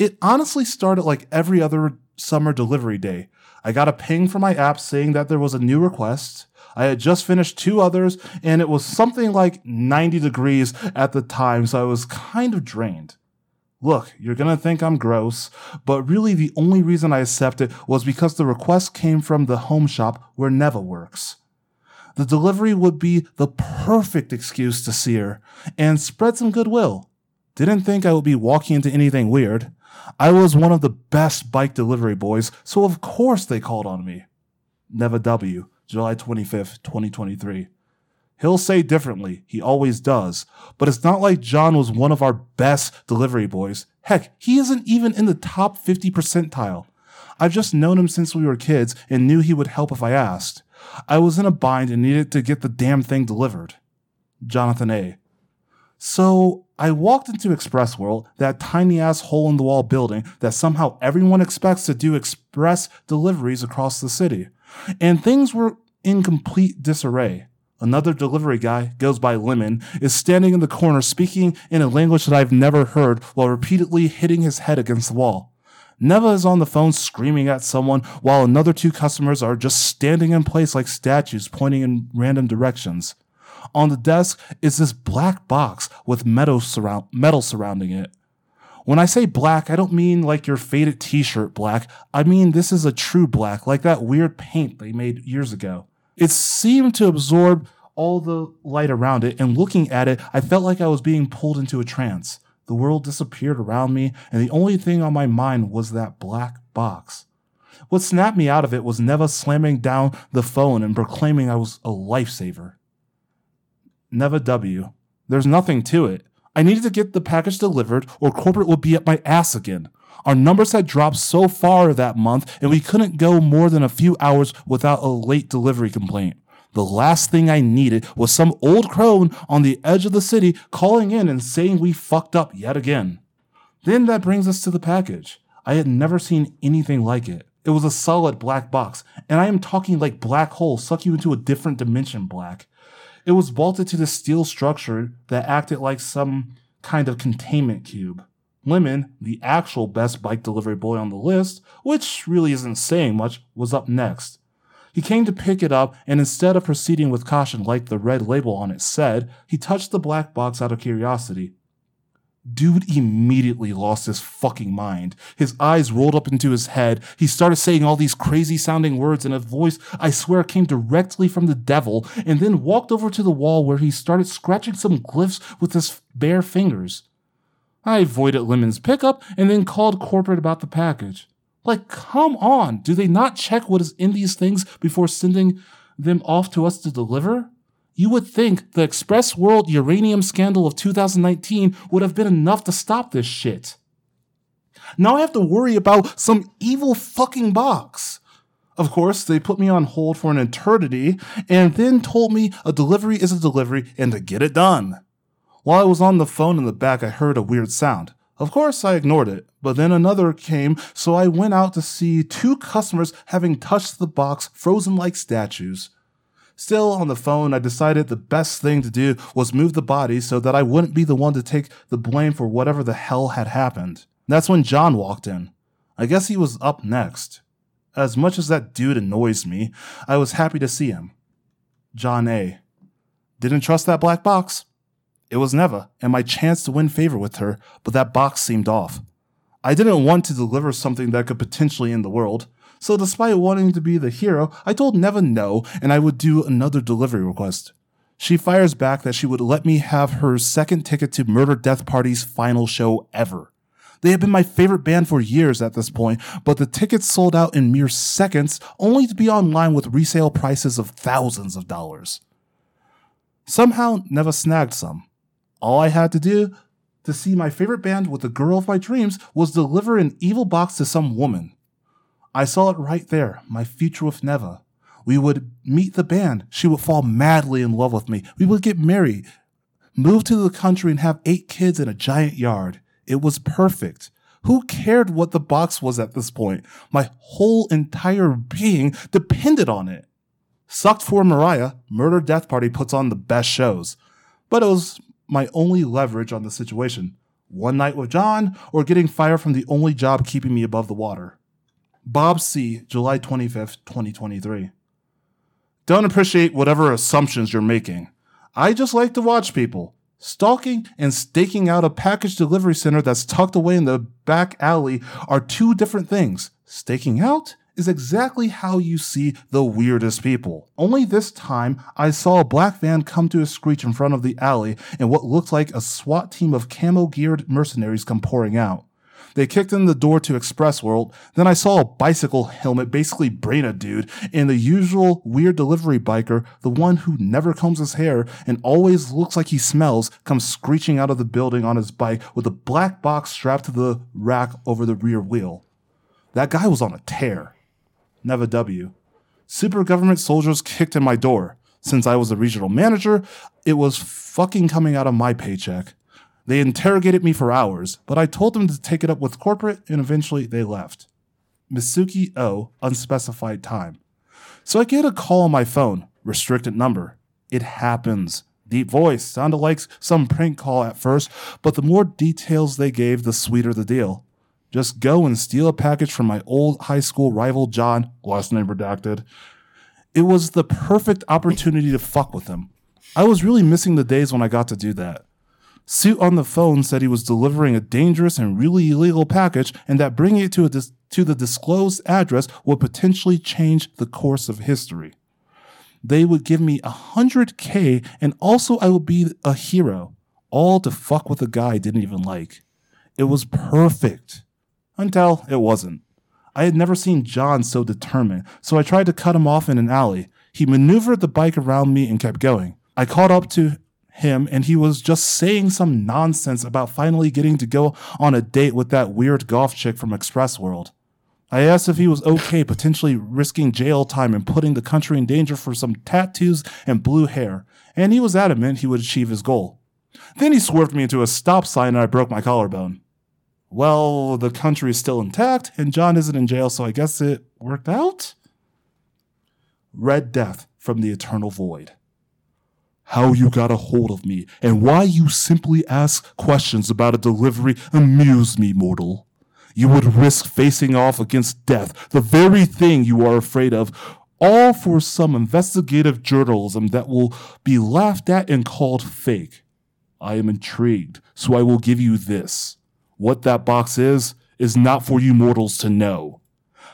[0.00, 3.28] it honestly started like every other summer delivery day.
[3.62, 6.46] I got a ping from my app saying that there was a new request.
[6.74, 11.20] I had just finished two others, and it was something like 90 degrees at the
[11.20, 13.16] time, so I was kind of drained.
[13.82, 15.50] Look, you're gonna think I'm gross,
[15.84, 19.86] but really the only reason I accepted was because the request came from the home
[19.86, 21.36] shop where Neva works.
[22.16, 25.40] The delivery would be the perfect excuse to see her
[25.76, 27.09] and spread some goodwill.
[27.60, 29.70] Didn't think I would be walking into anything weird.
[30.18, 34.02] I was one of the best bike delivery boys, so of course they called on
[34.02, 34.24] me.
[34.88, 37.68] Neva W, July 25th, 2023.
[38.40, 40.46] He'll say differently, he always does,
[40.78, 43.84] but it's not like John was one of our best delivery boys.
[44.04, 46.86] Heck, he isn't even in the top 50 percentile.
[47.38, 50.12] I've just known him since we were kids and knew he would help if I
[50.12, 50.62] asked.
[51.06, 53.74] I was in a bind and needed to get the damn thing delivered.
[54.46, 55.18] Jonathan A.
[55.98, 60.54] So I walked into Express World, that tiny ass hole in the wall building that
[60.54, 64.48] somehow everyone expects to do express deliveries across the city.
[64.98, 67.48] And things were in complete disarray.
[67.82, 72.24] Another delivery guy, goes by Lemon, is standing in the corner speaking in a language
[72.24, 75.52] that I've never heard while repeatedly hitting his head against the wall.
[75.98, 80.30] Neva is on the phone screaming at someone while another two customers are just standing
[80.30, 83.16] in place like statues pointing in random directions.
[83.74, 88.10] On the desk is this black box with metal, surround- metal surrounding it.
[88.84, 91.88] When I say black, I don't mean like your faded t shirt black.
[92.12, 95.86] I mean this is a true black, like that weird paint they made years ago.
[96.16, 100.64] It seemed to absorb all the light around it, and looking at it, I felt
[100.64, 102.40] like I was being pulled into a trance.
[102.66, 106.56] The world disappeared around me, and the only thing on my mind was that black
[106.72, 107.26] box.
[107.88, 111.56] What snapped me out of it was Neva slamming down the phone and proclaiming I
[111.56, 112.74] was a lifesaver.
[114.10, 114.92] Neva W.
[115.28, 116.24] There's nothing to it.
[116.56, 119.88] I needed to get the package delivered, or corporate would be at my ass again.
[120.24, 123.88] Our numbers had dropped so far that month, and we couldn't go more than a
[123.88, 126.36] few hours without a late delivery complaint.
[126.72, 130.56] The last thing I needed was some old crone on the edge of the city
[130.70, 133.18] calling in and saying we fucked up yet again.
[133.84, 135.40] Then that brings us to the package.
[135.64, 137.46] I had never seen anything like it.
[137.64, 141.14] It was a solid black box, and I am talking like black hole suck you
[141.14, 142.66] into a different dimension black.
[143.26, 148.24] It was bolted to the steel structure that acted like some kind of containment cube.
[148.64, 153.42] Lemon, the actual best bike delivery boy on the list, which really isn't saying much,
[153.54, 154.38] was up next.
[154.92, 158.26] He came to pick it up, and instead of proceeding with caution like the red
[158.26, 161.52] label on it said, he touched the black box out of curiosity.
[162.50, 165.14] Dude immediately lost his fucking mind.
[165.36, 167.02] His eyes rolled up into his head.
[167.18, 171.28] He started saying all these crazy sounding words in a voice I swear came directly
[171.28, 175.00] from the devil, and then walked over to the wall where he started scratching some
[175.00, 177.02] glyphs with his bare fingers.
[177.84, 181.28] I avoided Lemon's pickup and then called corporate about the package.
[181.64, 185.60] Like, come on, do they not check what is in these things before sending
[185.98, 187.50] them off to us to deliver?
[188.00, 192.72] You would think the Express World uranium scandal of 2019 would have been enough to
[192.72, 193.76] stop this shit.
[194.96, 198.20] Now I have to worry about some evil fucking box.
[198.78, 202.72] Of course, they put me on hold for an eternity and then told me a
[202.72, 205.00] delivery is a delivery and to get it done.
[205.62, 208.14] While I was on the phone in the back, I heard a weird sound.
[208.38, 212.22] Of course, I ignored it, but then another came, so I went out to see
[212.22, 215.90] two customers having touched the box frozen like statues.
[216.60, 220.20] Still on the phone, I decided the best thing to do was move the body
[220.20, 223.28] so that I wouldn't be the one to take the blame for whatever the hell
[223.28, 224.04] had happened.
[224.28, 225.52] That's when John walked in.
[225.96, 227.40] I guess he was up next.
[227.96, 229.72] As much as that dude annoys me,
[230.06, 231.12] I was happy to see him.
[231.94, 232.58] John A.
[233.40, 234.66] Didn't trust that black box.
[235.30, 238.68] It was Neva, and my chance to win favor with her, but that box seemed
[238.68, 239.00] off.
[239.64, 242.48] I didn't want to deliver something that could potentially end the world,
[242.80, 246.42] so despite wanting to be the hero, I told Neva no, and I would do
[246.42, 247.72] another delivery request.
[248.16, 251.86] She fires back that she would let me have her second ticket to Murder Death
[251.86, 253.52] Party's final show ever.
[254.00, 257.36] They had been my favorite band for years at this point, but the tickets sold
[257.36, 262.20] out in mere seconds, only to be online with resale prices of thousands of dollars.
[263.46, 265.04] Somehow, Neva snagged some.
[265.60, 266.54] All I had to do
[267.04, 270.46] to see my favorite band with the girl of my dreams was deliver an evil
[270.46, 271.54] box to some woman.
[272.34, 274.62] I saw it right there, my future with Neva.
[275.04, 276.46] We would meet the band.
[276.50, 278.22] She would fall madly in love with me.
[278.38, 279.26] We would get married,
[279.96, 282.80] move to the country, and have eight kids in a giant yard.
[283.06, 284.10] It was perfect.
[284.44, 286.64] Who cared what the box was at this point?
[286.92, 290.06] My whole entire being depended on it.
[290.68, 293.96] Sucked for Mariah, Murder Death Party puts on the best shows.
[294.48, 297.16] But it was my only leverage on the situation.
[297.48, 300.94] One night with John, or getting fired from the only job keeping me above the
[300.94, 301.39] water.
[302.04, 304.70] Bob C., July 25th, 2023.
[305.86, 308.08] Don't appreciate whatever assumptions you're making.
[308.54, 309.94] I just like to watch people.
[310.18, 315.00] Stalking and staking out a package delivery center that's tucked away in the back alley
[315.28, 316.50] are two different things.
[316.64, 320.68] Staking out is exactly how you see the weirdest people.
[320.76, 324.22] Only this time, I saw a black van come to a screech in front of
[324.22, 328.56] the alley and what looked like a SWAT team of camo geared mercenaries come pouring
[328.56, 328.84] out.
[329.34, 331.14] They kicked in the door to Express World.
[331.34, 335.98] Then I saw a bicycle helmet basically brain a dude, and the usual weird delivery
[335.98, 340.46] biker, the one who never combs his hair and always looks like he smells, comes
[340.46, 344.00] screeching out of the building on his bike with a black box strapped to the
[344.14, 345.64] rack over the rear wheel.
[346.34, 347.54] That guy was on a tear.
[348.22, 348.92] Neva W.
[349.46, 351.56] Super government soldiers kicked in my door.
[351.80, 353.22] Since I was a regional manager,
[353.64, 355.94] it was fucking coming out of my paycheck.
[356.46, 359.80] They interrogated me for hours, but I told them to take it up with corporate
[359.88, 361.06] and eventually they left.
[361.72, 363.98] Mitsuki O, unspecified time.
[364.64, 367.16] So I get a call on my phone, restricted number.
[367.50, 368.44] It happens.
[368.68, 371.28] Deep voice, sounded like some prank call at first,
[371.60, 374.24] but the more details they gave, the sweeter the deal.
[374.70, 378.68] Just go and steal a package from my old high school rival John, last name
[378.68, 379.24] redacted.
[380.14, 382.70] It was the perfect opportunity to fuck with him.
[383.16, 385.24] I was really missing the days when I got to do that.
[385.92, 389.98] Suit on the phone said he was delivering a dangerous and really illegal package and
[389.98, 394.60] that bringing it to, dis- to the disclosed address would potentially change the course of
[394.60, 395.14] history.
[396.04, 400.14] They would give me a 100K and also I would be a hero,
[400.50, 402.62] all to fuck with a guy I didn't even like.
[403.18, 404.44] It was perfect
[404.96, 406.02] until it wasn't.
[406.54, 409.76] I had never seen John so determined, so I tried to cut him off in
[409.76, 410.28] an alley.
[410.52, 412.76] He maneuvered the bike around me and kept going.
[412.96, 413.78] I caught up to
[414.14, 418.42] him and he was just saying some nonsense about finally getting to go on a
[418.42, 420.92] date with that weird goth chick from Express World.
[421.50, 425.26] I asked if he was okay potentially risking jail time and putting the country in
[425.26, 429.42] danger for some tattoos and blue hair, and he was adamant he would achieve his
[429.42, 429.80] goal.
[430.36, 433.00] Then he swerved me into a stop sign and I broke my collarbone
[433.70, 437.44] well, the country is still intact and John isn't in jail, so I guess it
[437.58, 438.34] worked out?
[439.94, 441.92] Red Death from the Eternal Void.
[443.10, 447.18] How you got a hold of me and why you simply ask questions about a
[447.18, 449.26] delivery amuse me, mortal.
[449.74, 453.90] You would risk facing off against death, the very thing you are afraid of,
[454.40, 457.34] all for some investigative journalism that will
[457.64, 459.64] be laughed at and called fake.
[460.20, 462.76] I am intrigued, so I will give you this.
[463.16, 466.42] What that box is, is not for you mortals to know.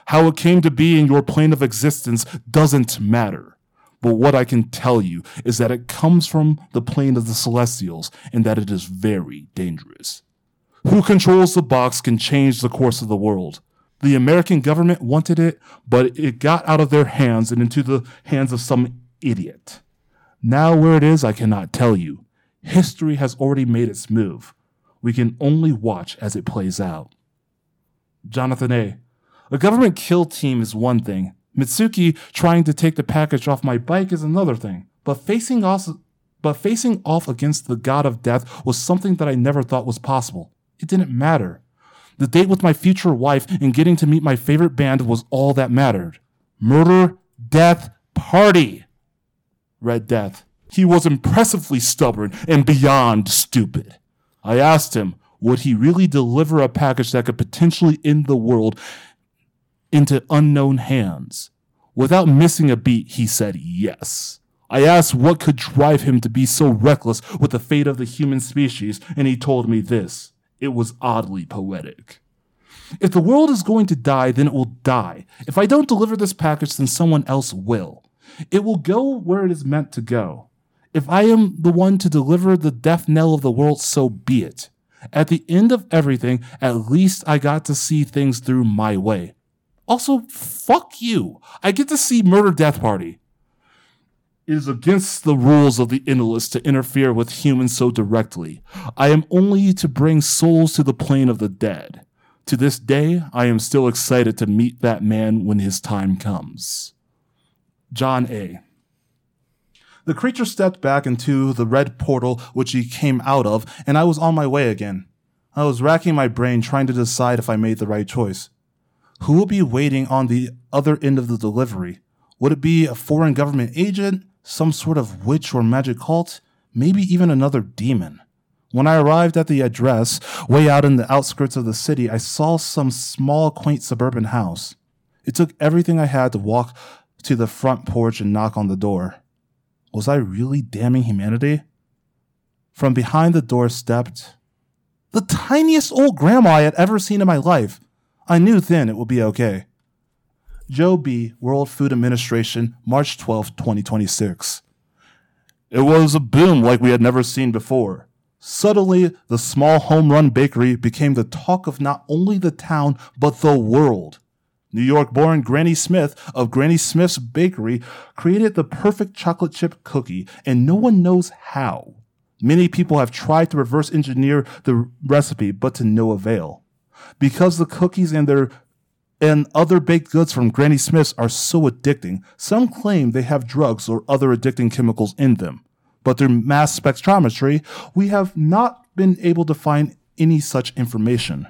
[0.07, 3.56] How it came to be in your plane of existence doesn't matter.
[4.01, 7.35] But what I can tell you is that it comes from the plane of the
[7.35, 10.23] celestials and that it is very dangerous.
[10.87, 13.61] Who controls the box can change the course of the world.
[14.03, 18.07] The American government wanted it, but it got out of their hands and into the
[18.25, 19.81] hands of some idiot.
[20.43, 22.25] Now, where it is, I cannot tell you.
[22.63, 24.55] History has already made its move.
[25.01, 27.15] We can only watch as it plays out.
[28.29, 28.99] Jonathan A.
[29.51, 31.33] A government kill team is one thing.
[31.57, 34.87] Mitsuki trying to take the package off my bike is another thing.
[35.05, 35.89] But facing off,
[36.43, 39.99] but facing off against the god of death was something that I never thought was
[39.99, 40.53] possible.
[40.79, 41.63] It didn't matter.
[42.19, 45.53] The date with my future wife and getting to meet my favorite band was all
[45.55, 46.19] that mattered.
[46.59, 47.17] Murder,
[47.49, 48.85] death, party.
[49.81, 50.45] Red Death.
[50.73, 53.97] He was impressively stubborn and beyond stupid.
[54.43, 58.81] I asked him, would he really deliver a package that could potentially end the world
[59.93, 61.51] into unknown hands?
[61.95, 64.41] Without missing a beat, he said yes.
[64.68, 68.05] I asked what could drive him to be so reckless with the fate of the
[68.05, 70.32] human species, and he told me this.
[70.59, 72.20] It was oddly poetic.
[73.01, 75.26] If the world is going to die, then it will die.
[75.47, 78.05] If I don't deliver this package, then someone else will.
[78.51, 80.49] It will go where it is meant to go.
[80.93, 84.45] If I am the one to deliver the death knell of the world, so be
[84.45, 84.70] it.
[85.12, 89.34] At the end of everything, at least I got to see things through my way.
[89.87, 91.41] Also, fuck you.
[91.62, 93.20] I get to see Murder Death Party.
[94.47, 98.62] It is against the rules of the Endless to interfere with humans so directly.
[98.97, 102.07] I am only to bring souls to the plane of the dead.
[102.47, 106.95] To this day, I am still excited to meet that man when his time comes.
[107.93, 108.61] John A.
[110.05, 114.05] The creature stepped back into the red portal which he came out of, and I
[114.05, 115.07] was on my way again.
[115.57, 118.51] I was racking my brain trying to decide if I made the right choice.
[119.23, 122.01] Who would be waiting on the other end of the delivery?
[122.39, 126.41] Would it be a foreign government agent, some sort of witch or magic cult,
[126.75, 128.21] maybe even another demon?
[128.73, 132.19] When I arrived at the address, way out in the outskirts of the city, I
[132.19, 134.75] saw some small, quaint suburban house.
[135.25, 136.77] It took everything I had to walk
[137.23, 139.17] to the front porch and knock on the door.
[139.95, 141.62] Was I really damning humanity?
[142.73, 144.35] From behind the door stepped
[145.12, 147.81] the tiniest old grandma I had ever seen in my life.
[148.29, 149.66] I knew then it would be okay.
[150.68, 154.62] Joe B., World Food Administration, March 12, 2026.
[155.70, 158.09] It was a boom like we had never seen before.
[158.41, 163.41] Suddenly, the small home run bakery became the talk of not only the town, but
[163.41, 164.18] the world.
[164.72, 167.81] New York born Granny Smith of Granny Smith's Bakery
[168.16, 171.95] created the perfect chocolate chip cookie, and no one knows how.
[172.43, 176.62] Many people have tried to reverse engineer the recipe, but to no avail.
[177.19, 178.51] Because the cookies and their
[179.21, 183.89] and other baked goods from Granny Smith's are so addicting, some claim they have drugs
[183.89, 185.65] or other addicting chemicals in them.
[186.05, 191.49] But through mass spectrometry, we have not been able to find any such information.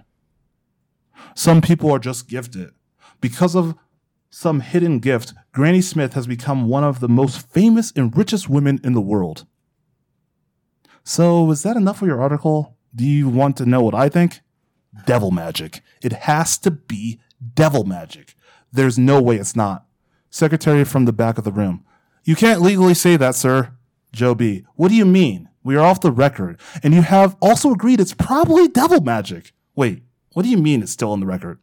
[1.35, 2.71] Some people are just gifted.
[3.21, 3.75] Because of
[4.31, 8.81] some hidden gift, Granny Smith has become one of the most famous and richest women
[8.85, 9.47] in the world.
[11.05, 12.77] So, is that enough for your article?
[12.95, 14.41] Do you want to know what I think?
[15.05, 15.83] Devil magic.
[16.03, 17.21] It has to be
[17.55, 18.35] devil magic.
[18.73, 19.85] There's no way it's not.
[20.31, 21.85] Secretary from the back of the room.
[22.25, 23.73] You can't legally say that, sir.
[24.13, 24.65] Joe B.
[24.75, 25.49] What do you mean?
[25.63, 26.61] We are off the record.
[26.83, 29.53] And you have also agreed it's probably devil magic.
[29.75, 31.59] Wait, what do you mean it's still on the record?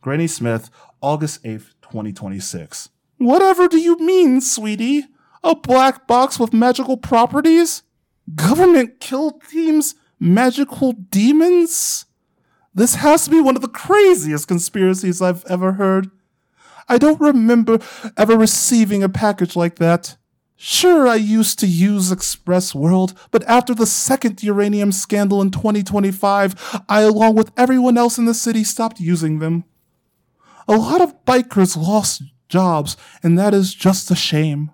[0.00, 2.90] Granny Smith, August 8th, 2026.
[3.18, 5.06] Whatever do you mean, sweetie?
[5.44, 7.82] A black box with magical properties?
[8.34, 9.94] Government kill teams?
[10.18, 12.06] Magical demons?
[12.74, 16.10] This has to be one of the craziest conspiracies I've ever heard.
[16.88, 17.78] I don't remember
[18.16, 20.16] ever receiving a package like that.
[20.56, 26.82] Sure, I used to use Express World, but after the second uranium scandal in 2025,
[26.88, 29.64] I, along with everyone else in the city, stopped using them.
[30.68, 34.70] A lot of bikers lost jobs, and that is just a shame.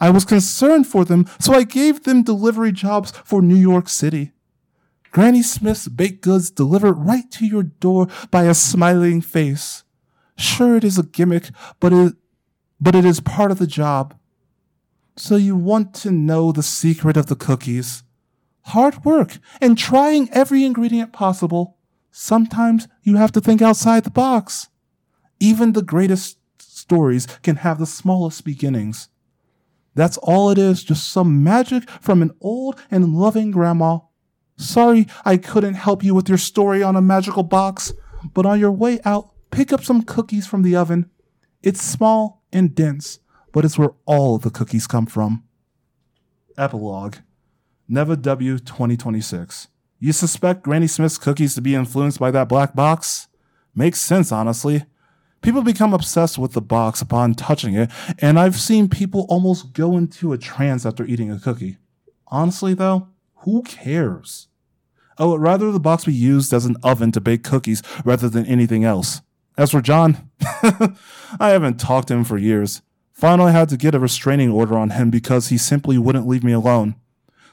[0.00, 4.32] I was concerned for them, so I gave them delivery jobs for New York City.
[5.16, 9.82] Granny Smith's baked goods delivered right to your door by a smiling face.
[10.36, 11.48] Sure, it is a gimmick,
[11.80, 12.12] but it,
[12.78, 14.14] but it is part of the job.
[15.16, 18.02] So you want to know the secret of the cookies.
[18.64, 21.78] Hard work and trying every ingredient possible.
[22.10, 24.68] Sometimes you have to think outside the box.
[25.40, 29.08] Even the greatest stories can have the smallest beginnings.
[29.94, 34.00] That's all it is, just some magic from an old and loving grandma.
[34.56, 37.92] Sorry I couldn't help you with your story on a magical box,
[38.32, 41.10] but on your way out, pick up some cookies from the oven.
[41.62, 43.18] It's small and dense,
[43.52, 45.44] but it's where all the cookies come from.
[46.56, 47.16] Epilogue
[47.88, 49.68] Neva W 2026.
[49.98, 53.28] You suspect Granny Smith's cookies to be influenced by that black box?
[53.74, 54.84] Makes sense, honestly.
[55.42, 59.96] People become obsessed with the box upon touching it, and I've seen people almost go
[59.96, 61.76] into a trance after eating a cookie.
[62.26, 63.08] Honestly, though,
[63.46, 64.48] who cares?
[65.18, 68.44] I would rather the box be used as an oven to bake cookies rather than
[68.44, 69.22] anything else.
[69.56, 72.82] As for John, I haven't talked to him for years.
[73.12, 76.42] Finally, I had to get a restraining order on him because he simply wouldn't leave
[76.42, 76.96] me alone.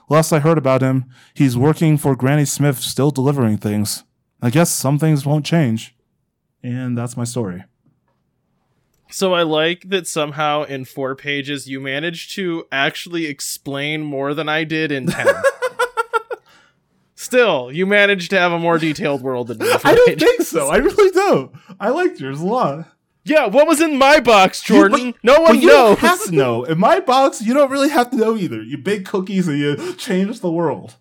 [0.09, 1.05] Last I heard about him,
[1.35, 4.03] he's working for Granny Smith, still delivering things.
[4.41, 5.95] I guess some things won't change.
[6.63, 7.65] And that's my story.
[9.11, 14.49] So I like that somehow in four pages you managed to actually explain more than
[14.49, 15.27] I did in ten.
[17.15, 19.69] Still, you managed to have a more detailed world than me.
[19.83, 20.67] I don't think so.
[20.69, 21.51] I really don't.
[21.79, 22.87] I liked yours a lot.
[23.25, 25.11] Yeah, what was in my box, Jordan?
[25.11, 25.97] but- no one you knows.
[25.97, 26.63] don't have to know.
[26.65, 28.61] In my box, you don't really have to know either.
[28.61, 30.95] You bake cookies and you change the world.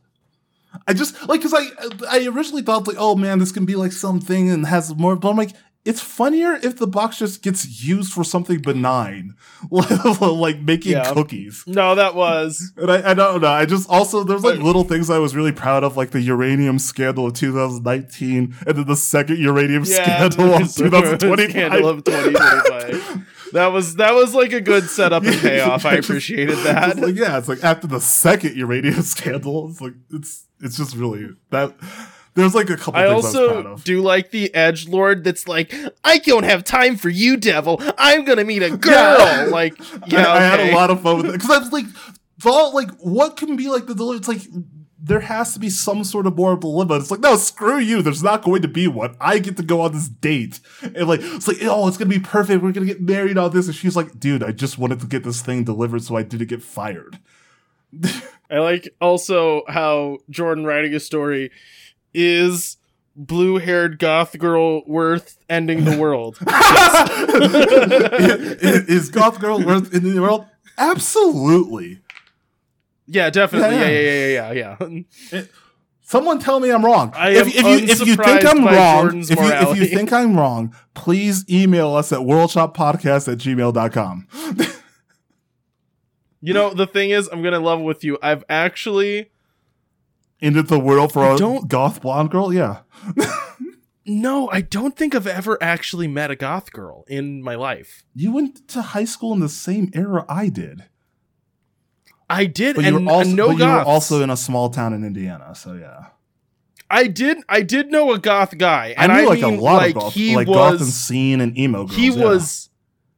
[0.87, 1.67] I just like because I
[2.09, 5.29] I originally thought like oh man this can be like something and has more but
[5.31, 5.51] I'm like
[5.85, 9.35] it's funnier if the box just gets used for something benign,
[9.71, 11.13] like making Yeah.
[11.13, 11.65] cookies.
[11.67, 12.73] No, that was.
[12.77, 13.49] And I, I don't know.
[13.49, 16.79] I just also there's like little things I was really proud of, like the uranium
[16.79, 21.85] scandal of 2019, and then the second uranium scandal of Scandal 2025.
[21.85, 23.27] of 2025.
[23.53, 25.85] That was that was like a good setup and payoff.
[25.85, 26.97] I appreciated that.
[26.99, 31.29] like, yeah, it's like after the second uranium scandal, it's like it's it's just really
[31.51, 31.75] that.
[32.35, 33.85] There's like a couple I things I was proud also of.
[33.85, 37.81] do like the edge lord that's like, I don't have time for you, devil.
[37.99, 39.19] I'm gonna meet a girl.
[39.19, 39.47] Yeah.
[39.53, 41.85] Like, yeah, I, I had a lot of fun with it because I was like,
[42.41, 44.19] thought like, what can be like the dilemma?
[44.19, 44.41] It's like
[45.05, 46.95] there has to be some sort of moral dilemma.
[46.95, 48.03] It's like, no, screw you.
[48.03, 49.17] There's not going to be one.
[49.21, 52.21] I get to go on this date, and like, it's like, oh, it's gonna be
[52.21, 52.63] perfect.
[52.63, 55.25] We're gonna get married on this, and she's like, dude, I just wanted to get
[55.25, 57.19] this thing delivered so I didn't get fired.
[58.51, 61.51] I like also how Jordan writing a story
[62.15, 62.77] is
[63.15, 66.39] blue haired goth girl worth ending the world.
[68.63, 70.47] is, is Goth Girl worth in the world?
[70.79, 72.01] Absolutely.
[73.07, 73.77] yeah, definitely.
[73.77, 73.89] Yeah.
[73.89, 74.91] Yeah, yeah, yeah, yeah,
[75.33, 75.43] yeah.
[76.03, 77.13] Someone tell me I'm wrong.
[77.17, 80.75] If, if you if you think I'm wrong, if you, if you think I'm wrong,
[80.95, 84.29] please email us at worldshoppodcast at gmail.com.
[86.45, 88.19] You know, the thing is, I'm gonna level with you.
[88.21, 89.31] I've actually
[90.43, 92.53] Into the world for I a don't- goth blonde girl?
[92.53, 92.81] Yeah.
[94.07, 98.05] no, I don't think I've ever actually met a goth girl in my life.
[98.15, 100.85] You went to high school in the same era I did.
[102.29, 104.71] I did, But and you were also, no but you were also in a small
[104.71, 106.07] town in Indiana, so yeah.
[106.91, 109.63] I did, I did know a goth guy, I and knew I, like mean, a
[109.63, 111.95] lot like, of goth, he like goth and was, scene and emo girls.
[111.97, 112.25] he yeah.
[112.25, 112.71] was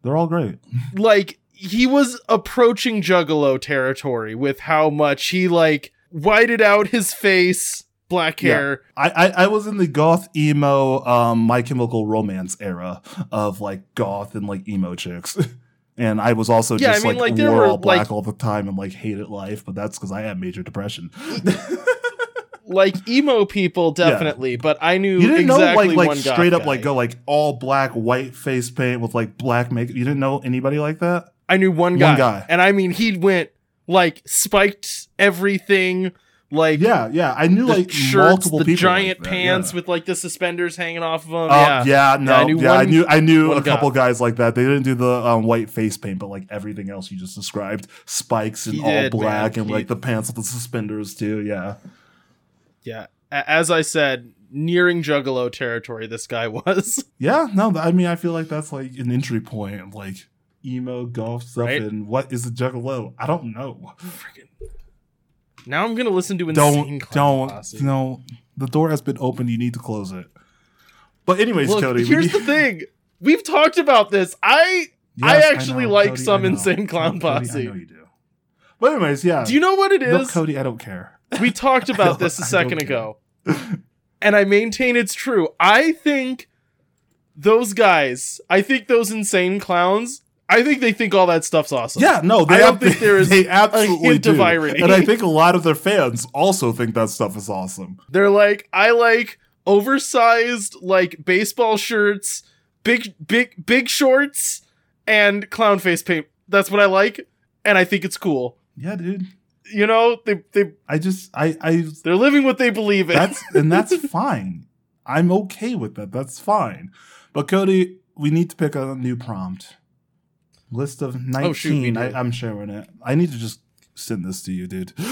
[0.02, 0.58] They're all great.
[0.94, 7.84] like he was approaching juggalo territory with how much he like whited out his face,
[8.08, 8.54] black Yeah.
[8.54, 8.80] hair.
[8.96, 13.82] I, I I was in the goth emo um My Chemical Romance era of like
[13.94, 15.36] goth and like emo chicks.
[15.96, 18.10] And I was also Yeah, I just mean, like, like, wore were, all black like-
[18.10, 21.10] all the time and like hated life, but that's because I had major depression.
[22.66, 26.62] Like emo people, definitely, but I knew you didn't exactly know like like straight up
[26.62, 26.66] guy.
[26.68, 29.94] like go like all black white face paint with like black makeup.
[29.94, 31.34] You didn't know anybody like that?
[31.46, 32.46] I knew one One guy, guy.
[32.48, 33.50] and I mean he went
[33.86, 36.12] like spiked everything,
[36.50, 37.34] like Yeah, yeah.
[37.36, 39.76] I knew like shirts, multiple the people giant like pants yeah.
[39.76, 41.38] with like the suspenders hanging off of them.
[41.40, 41.84] Oh, yeah.
[41.84, 44.06] yeah, no, I yeah, knew I knew, I knew a couple guy.
[44.08, 44.54] guys like that.
[44.54, 47.86] They didn't do the um, white face paint, but like everything else you just described,
[48.06, 49.60] spikes and He all did, black, man.
[49.62, 51.40] and He- like the pants with the suspenders too.
[51.40, 51.74] Yeah,
[52.82, 53.06] yeah.
[53.32, 56.06] A- As I said, nearing Juggalo territory.
[56.06, 57.04] This guy was.
[57.18, 57.48] yeah.
[57.54, 60.16] No, I mean, I feel like that's like an entry point, like
[60.64, 61.66] emo goth stuff.
[61.66, 61.82] Right?
[61.82, 63.14] And what is a juggalo?
[63.18, 63.92] I don't know.
[63.98, 64.48] Freaking.
[65.66, 67.82] Now I'm gonna listen to insane Don't, Clown don't, Posse.
[67.84, 68.20] no.
[68.56, 69.50] The door has been opened.
[69.50, 70.26] You need to close it.
[71.26, 72.82] But anyways, Look, Cody, here's the thing.
[73.20, 74.36] We've talked about this.
[74.42, 74.88] I
[75.22, 77.60] I Yes, actually know, like Cody, some insane clown Cody, posse.
[77.62, 78.06] I know you do.
[78.78, 79.44] But anyways, yeah.
[79.44, 80.22] do you know what it is?
[80.22, 80.30] Is?
[80.30, 81.18] Cody, I don't care.
[81.40, 83.18] we talked about this a second ago.
[84.22, 85.48] and I maintain it's true.
[85.58, 86.48] I think
[87.36, 92.02] those guys, I think those insane clowns, I think they think all that stuff's awesome.
[92.02, 94.30] Yeah, no, they I don't ab- think there is they absolutely hint do.
[94.32, 94.80] of irony.
[94.82, 97.98] and I think a lot of their fans also think that stuff is awesome.
[98.10, 102.42] They're like, I like oversized like baseball shirts,
[102.82, 104.62] big big big shorts,
[105.06, 106.26] and clown face paint.
[106.48, 107.26] That's what I like,
[107.64, 108.58] and I think it's cool.
[108.76, 109.26] Yeah, dude.
[109.72, 113.16] You know, they they I just, I, I, they're living what they believe in.
[113.16, 114.66] that's, and that's fine.
[115.06, 116.12] I'm okay with that.
[116.12, 116.90] That's fine.
[117.32, 119.76] But Cody, we need to pick a new prompt.
[120.74, 121.50] List of 19.
[121.50, 121.96] Oh, shoot.
[121.96, 122.88] I, I'm sharing it.
[123.04, 123.60] I need to just
[123.94, 124.92] send this to you, dude.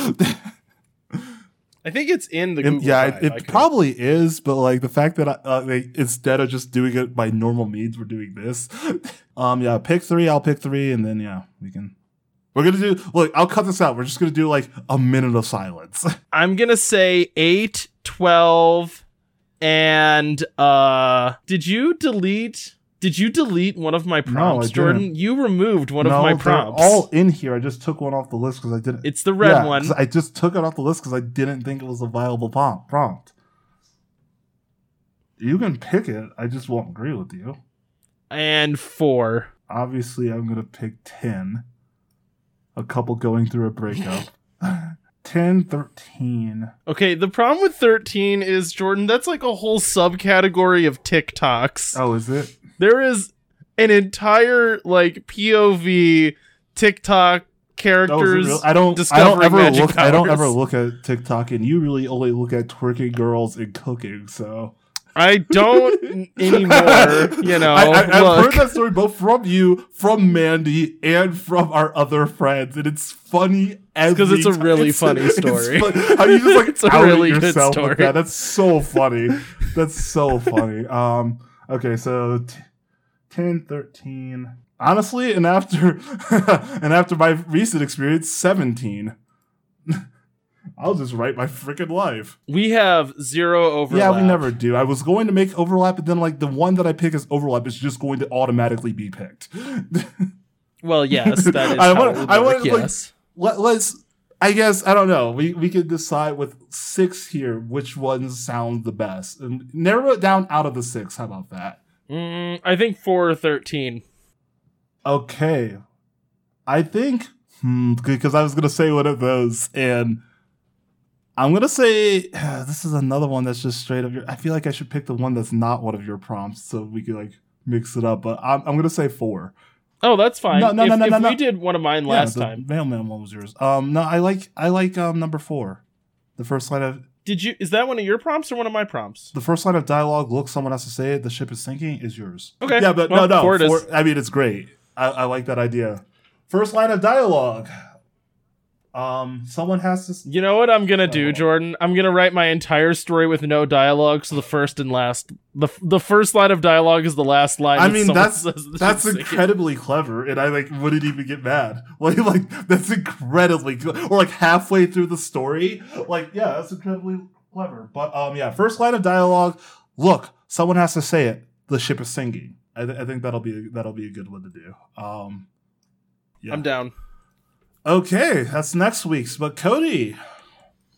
[1.85, 3.25] I think it's in the It- yeah, Drive.
[3.25, 6.71] it, it probably is, but like the fact that I, uh, they, instead of just
[6.71, 8.69] doing it by normal means, we're doing this.
[9.37, 10.29] um, yeah, pick three.
[10.29, 11.97] I'll pick three, and then yeah, we can.
[12.55, 13.03] We're gonna do.
[13.15, 13.97] Look, I'll cut this out.
[13.97, 16.07] We're just gonna do like a minute of silence.
[16.33, 19.05] I'm gonna say 8, 12,
[19.61, 24.75] and uh did you delete did you delete one of my prompts, didn't.
[24.77, 25.15] Jordan?
[25.17, 26.81] You removed one no, of my prompts.
[26.81, 27.53] all in here.
[27.55, 29.05] I just took one off the list because I didn't.
[29.05, 29.91] it's the red Yeah, one.
[29.97, 32.49] I just took it off the list because I didn't think it was a viable
[32.49, 33.33] prompt.
[35.39, 36.31] You can pick it.
[36.39, 37.57] I just won't agree with you.
[38.31, 39.49] and 4.
[39.69, 41.65] obviously I'm gonna pick 10.
[42.77, 44.29] A couple going through a breakup.
[45.25, 46.71] 10, 13.
[46.89, 51.97] Okay, the problem with 13 is Jordan, that's like a whole subcategory of TikToks.
[51.99, 52.57] Oh, is it?
[52.83, 53.33] There is
[53.79, 56.35] an entire like POV
[56.75, 57.45] TikTok
[57.77, 58.47] characters.
[58.47, 58.61] real?
[58.65, 58.99] I don't.
[59.13, 59.97] I don't ever look.
[59.97, 63.73] I don't ever look at TikTok, and you really only look at twerking girls and
[63.73, 64.27] cooking.
[64.27, 64.75] So
[65.15, 66.03] I don't
[66.41, 67.45] anymore.
[67.45, 68.45] You know, I, look.
[68.47, 73.13] heard that story both from you, from Mandi, and from our other friends, and it's
[73.13, 75.79] funny Because it's a really It's- funny it's story.
[75.79, 77.95] fun- How you just like It's a really good yourself story.
[77.95, 78.13] that?
[78.15, 79.29] That's so funny.
[79.77, 80.85] That's so funny.
[80.87, 81.39] Um.
[81.71, 82.57] Okay, so t-
[83.33, 84.57] 10, 13.
[84.79, 86.01] Honestly, and after
[86.31, 89.15] and after my recent experience, seventeen.
[90.79, 92.39] I'll just write my freaking life.
[92.49, 94.15] we have zero overlap.
[94.15, 94.75] Yeah, we never do.
[94.77, 97.27] I was going to make overlap, but then like the one that I pick as
[97.31, 99.49] overlap is just going to automatically be picked.
[100.85, 103.13] Well, yes, that is I wanna- I like, yes.
[103.37, 104.03] Let, let's.
[104.41, 105.31] I guess I don't know.
[105.31, 110.19] We we could decide with six here which ones sound the best and narrow it
[110.21, 111.19] down out of the six.
[111.19, 111.82] How about that?
[112.13, 114.03] Mm, I think four or thirteen.
[115.07, 115.79] Okay,
[116.67, 117.27] I think
[117.63, 120.21] hmm, because I was gonna say one of those, and
[121.39, 122.29] I'm gonna say
[122.67, 124.13] this is another one that's just straight up.
[124.13, 126.63] Your, I feel like I should pick the one that's not one of your prompts,
[126.63, 127.33] so we could like
[127.65, 128.21] mix it up.
[128.21, 129.55] But I'm, I'm gonna say four.
[130.03, 130.61] Oh, that's fine.
[130.61, 131.37] No, no, if no, no, if no, we no.
[131.37, 133.55] did one of mine Yeah, last the time, mailman one was yours.
[133.59, 135.83] Um, no, I like I like um number four.
[136.37, 137.55] The first line of did you?
[137.61, 139.31] Is that one of your prompts or one of my prompts?
[139.33, 140.31] the first line of dialogue.
[140.33, 141.23] Look, someone has to say it.
[141.23, 142.01] The ship is sinking.
[142.01, 142.55] Is yours.
[142.61, 142.81] Okay.
[142.81, 143.43] Yeah, but well, no, no.
[143.43, 143.69] four it is.
[143.69, 144.69] four- I mean, it's great.
[144.97, 146.05] I, I like that idea.
[146.49, 147.69] First line of dialogue.
[148.95, 150.29] Um, someone has to.
[150.29, 151.33] You know what I'm gonna do.
[151.33, 151.77] Jordan?
[151.81, 155.69] I'm gonna write my entire story with no dialogue, so the first and last, the
[155.81, 157.81] the first line of dialogue is the last line.
[157.81, 158.47] I mean, that's
[158.79, 161.83] that's incredibly clever, and I like wouldn't even get mad.
[162.01, 163.79] Like, like that's incredibly,
[164.11, 167.21] or like halfway through the story, like yeah, that's incredibly
[167.53, 167.89] clever.
[167.95, 169.61] But um, yeah, first line of dialogue.
[169.97, 171.45] Look, someone has to say it.
[171.69, 172.57] The ship is sinking.
[172.75, 174.75] I, th- I think that'll be that'll be a good one to do.
[175.01, 175.47] Um,
[176.43, 176.55] yeah.
[176.55, 176.93] I'm down.
[177.85, 179.37] Okay, that's next week's.
[179.37, 180.17] But Cody,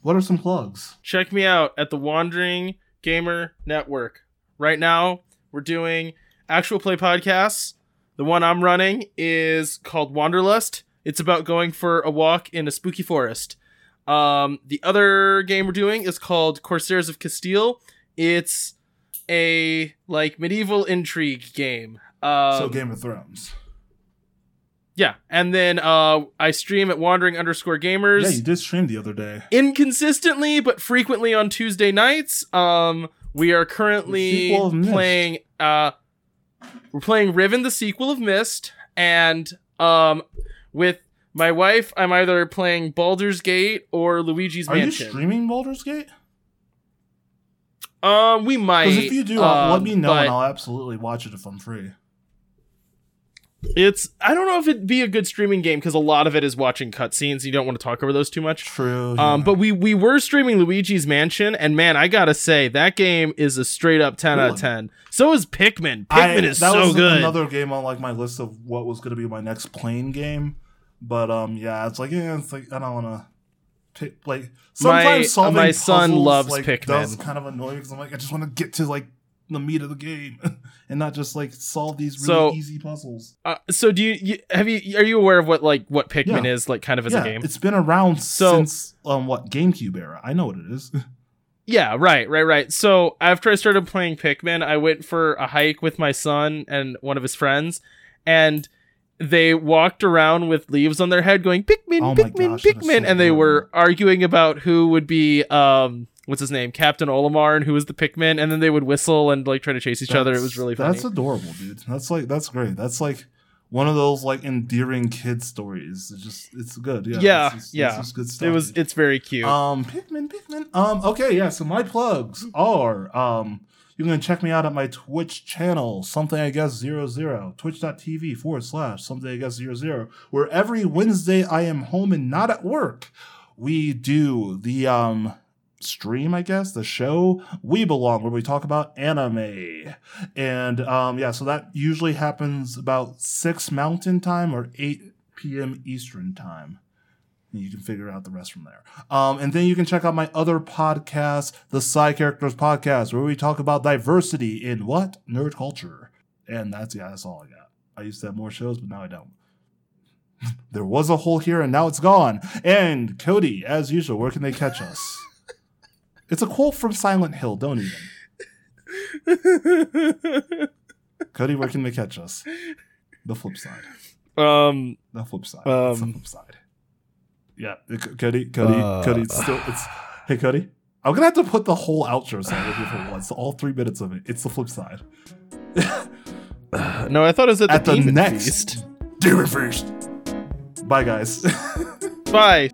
[0.02, 0.96] what are some plugs?
[1.02, 4.20] Check me out at the Wandering Gamer Network.
[4.58, 5.20] Right now,
[5.50, 6.12] we're doing
[6.48, 7.74] actual play podcasts.
[8.16, 10.82] The one I'm running is called Wanderlust.
[11.06, 13.56] It's about going for a walk in a spooky forest.
[14.06, 17.80] Um, the other game we're doing is called Corsairs of Castile.
[18.16, 18.74] It's
[19.30, 21.98] a like medieval intrigue game.
[22.22, 23.54] Um, so Game of Thrones.
[24.96, 28.96] Yeah, and then uh, I stream at Wandering underscore Gamers Yeah, you did stream the
[28.96, 29.42] other day.
[29.50, 32.44] inconsistently but frequently on Tuesday nights.
[32.54, 34.92] Um, we are currently sequel of Myst.
[34.92, 35.38] playing.
[35.58, 35.90] Uh,
[36.92, 39.50] we're playing Riven, the sequel of Myst, and
[39.80, 40.22] um,
[40.72, 41.00] with
[41.32, 45.08] my wife, I'm either playing Baldur's Gate or Luigi's Are you Mansion.
[45.08, 46.06] streaming Baldur's Gate?
[48.02, 48.90] um, we might.
[48.90, 51.32] Because if you do, uh, let um, me know, but and I'll absolutely watch it
[51.34, 51.90] if I'm free.
[53.76, 54.08] It's.
[54.20, 56.44] I don't know if it'd be a good streaming game because a lot of it
[56.44, 57.44] is watching cutscenes.
[57.44, 58.64] You don't want to talk over those too much.
[58.64, 59.16] True.
[59.18, 63.32] Um, but we we were streaming Luigi's Mansion, and man, I gotta say that game
[63.36, 64.90] is a straight up ten out of ten.
[65.10, 66.06] So is Pikmin.
[66.10, 67.18] I- Pikmin is that so was good.
[67.18, 70.10] Another game on like my list of what was going to be my next plane
[70.12, 70.56] game,
[71.00, 73.26] but um, yeah, it's like yeah, it's like I don't want to
[73.94, 76.86] pick like sometimes My- solving my son puzzles, loves like, Pikmin.
[76.86, 79.06] Does kind of annoy because I'm like I just want to get to like
[79.50, 80.38] the meat of the game
[80.88, 83.36] and not just like solve these really So- easy puzzles.
[83.44, 86.44] Uh, so do you, you have you are you aware of what like what Pikmin
[86.44, 86.52] Yeah.
[86.52, 87.40] is like kind of as yeah, a game?
[87.44, 90.20] it's been around So- since um what GameCube era.
[90.24, 90.90] I know what it is.
[91.66, 92.70] Yeah, right, right, right.
[92.70, 96.98] So after I started playing Pikmin, I went for a hike with my son and
[97.00, 97.80] one of his friends,
[98.26, 98.68] and
[99.16, 103.18] they walked around with leaves on their head, going Pikmin, Oh Pikmin, gosh, Pikmin, and
[103.18, 107.72] they were arguing about who would be um what's his name, Captain Olimar, and who
[107.72, 110.32] was the Pikmin, and then they would whistle and like try to chase each other.
[110.34, 110.92] It was really funny.
[110.92, 111.78] That's adorable, dude.
[111.80, 112.76] That's like that's great.
[112.76, 113.26] That's like
[113.70, 116.10] one of those like endearing kid stories.
[116.14, 117.06] It's just it's good.
[117.06, 117.88] Yeah, Yeah, it's, it's, yeah.
[117.88, 118.48] It's just good stuff.
[118.48, 118.70] it was.
[118.72, 119.44] It's very cute.
[119.46, 120.66] um Pikmin, Pikmin.
[120.74, 121.48] Um, okay, yeah.
[121.48, 123.60] So my plugs are um.
[123.96, 128.36] You can check me out at my Twitch channel, something I guess zero zero, twitch.tv
[128.36, 132.50] forward slash something I guess zero zero, where every Wednesday I am home and not
[132.50, 133.12] at work.
[133.56, 135.34] We do the um
[135.84, 139.94] stream, I guess, the show We Belong, where we talk about anime.
[140.34, 146.34] And um yeah, so that usually happens about six mountain time or eight PM Eastern
[146.34, 146.78] time.
[147.52, 148.82] And you can figure out the rest from there.
[149.08, 153.22] Um, and then you can check out my other podcast, the Side Characters Podcast, where
[153.22, 155.18] we talk about diversity in what?
[155.28, 156.10] Nerd culture.
[156.48, 157.68] And that's, yeah, that's all I got.
[157.96, 159.30] I used to have more shows, but now I don't.
[160.72, 162.40] there was a hole here and now it's gone.
[162.64, 165.16] And Cody, as usual, where can they catch us?
[166.30, 167.92] It's a quote from Silent Hill, don't even.
[171.32, 172.44] Cody, where can they catch us?
[173.26, 173.82] The flip side.
[174.36, 174.96] um.
[175.12, 175.62] The flip side.
[175.66, 176.56] it's the Um, flip side.
[177.56, 177.74] Yeah,
[178.18, 179.02] Cody, Cody, Uh.
[179.04, 179.22] Cody.
[179.22, 179.84] It's still, it's.
[180.26, 180.68] Hey, Cody.
[181.04, 183.30] I'm gonna have to put the whole outro song in here for once.
[183.30, 184.22] All three minutes of it.
[184.26, 185.00] It's the flip side.
[187.10, 188.84] No, I thought it was at the, At the Demon next Feast.
[189.20, 189.86] Demon Feast.
[190.88, 191.42] Bye, guys.
[192.32, 192.70] Bye.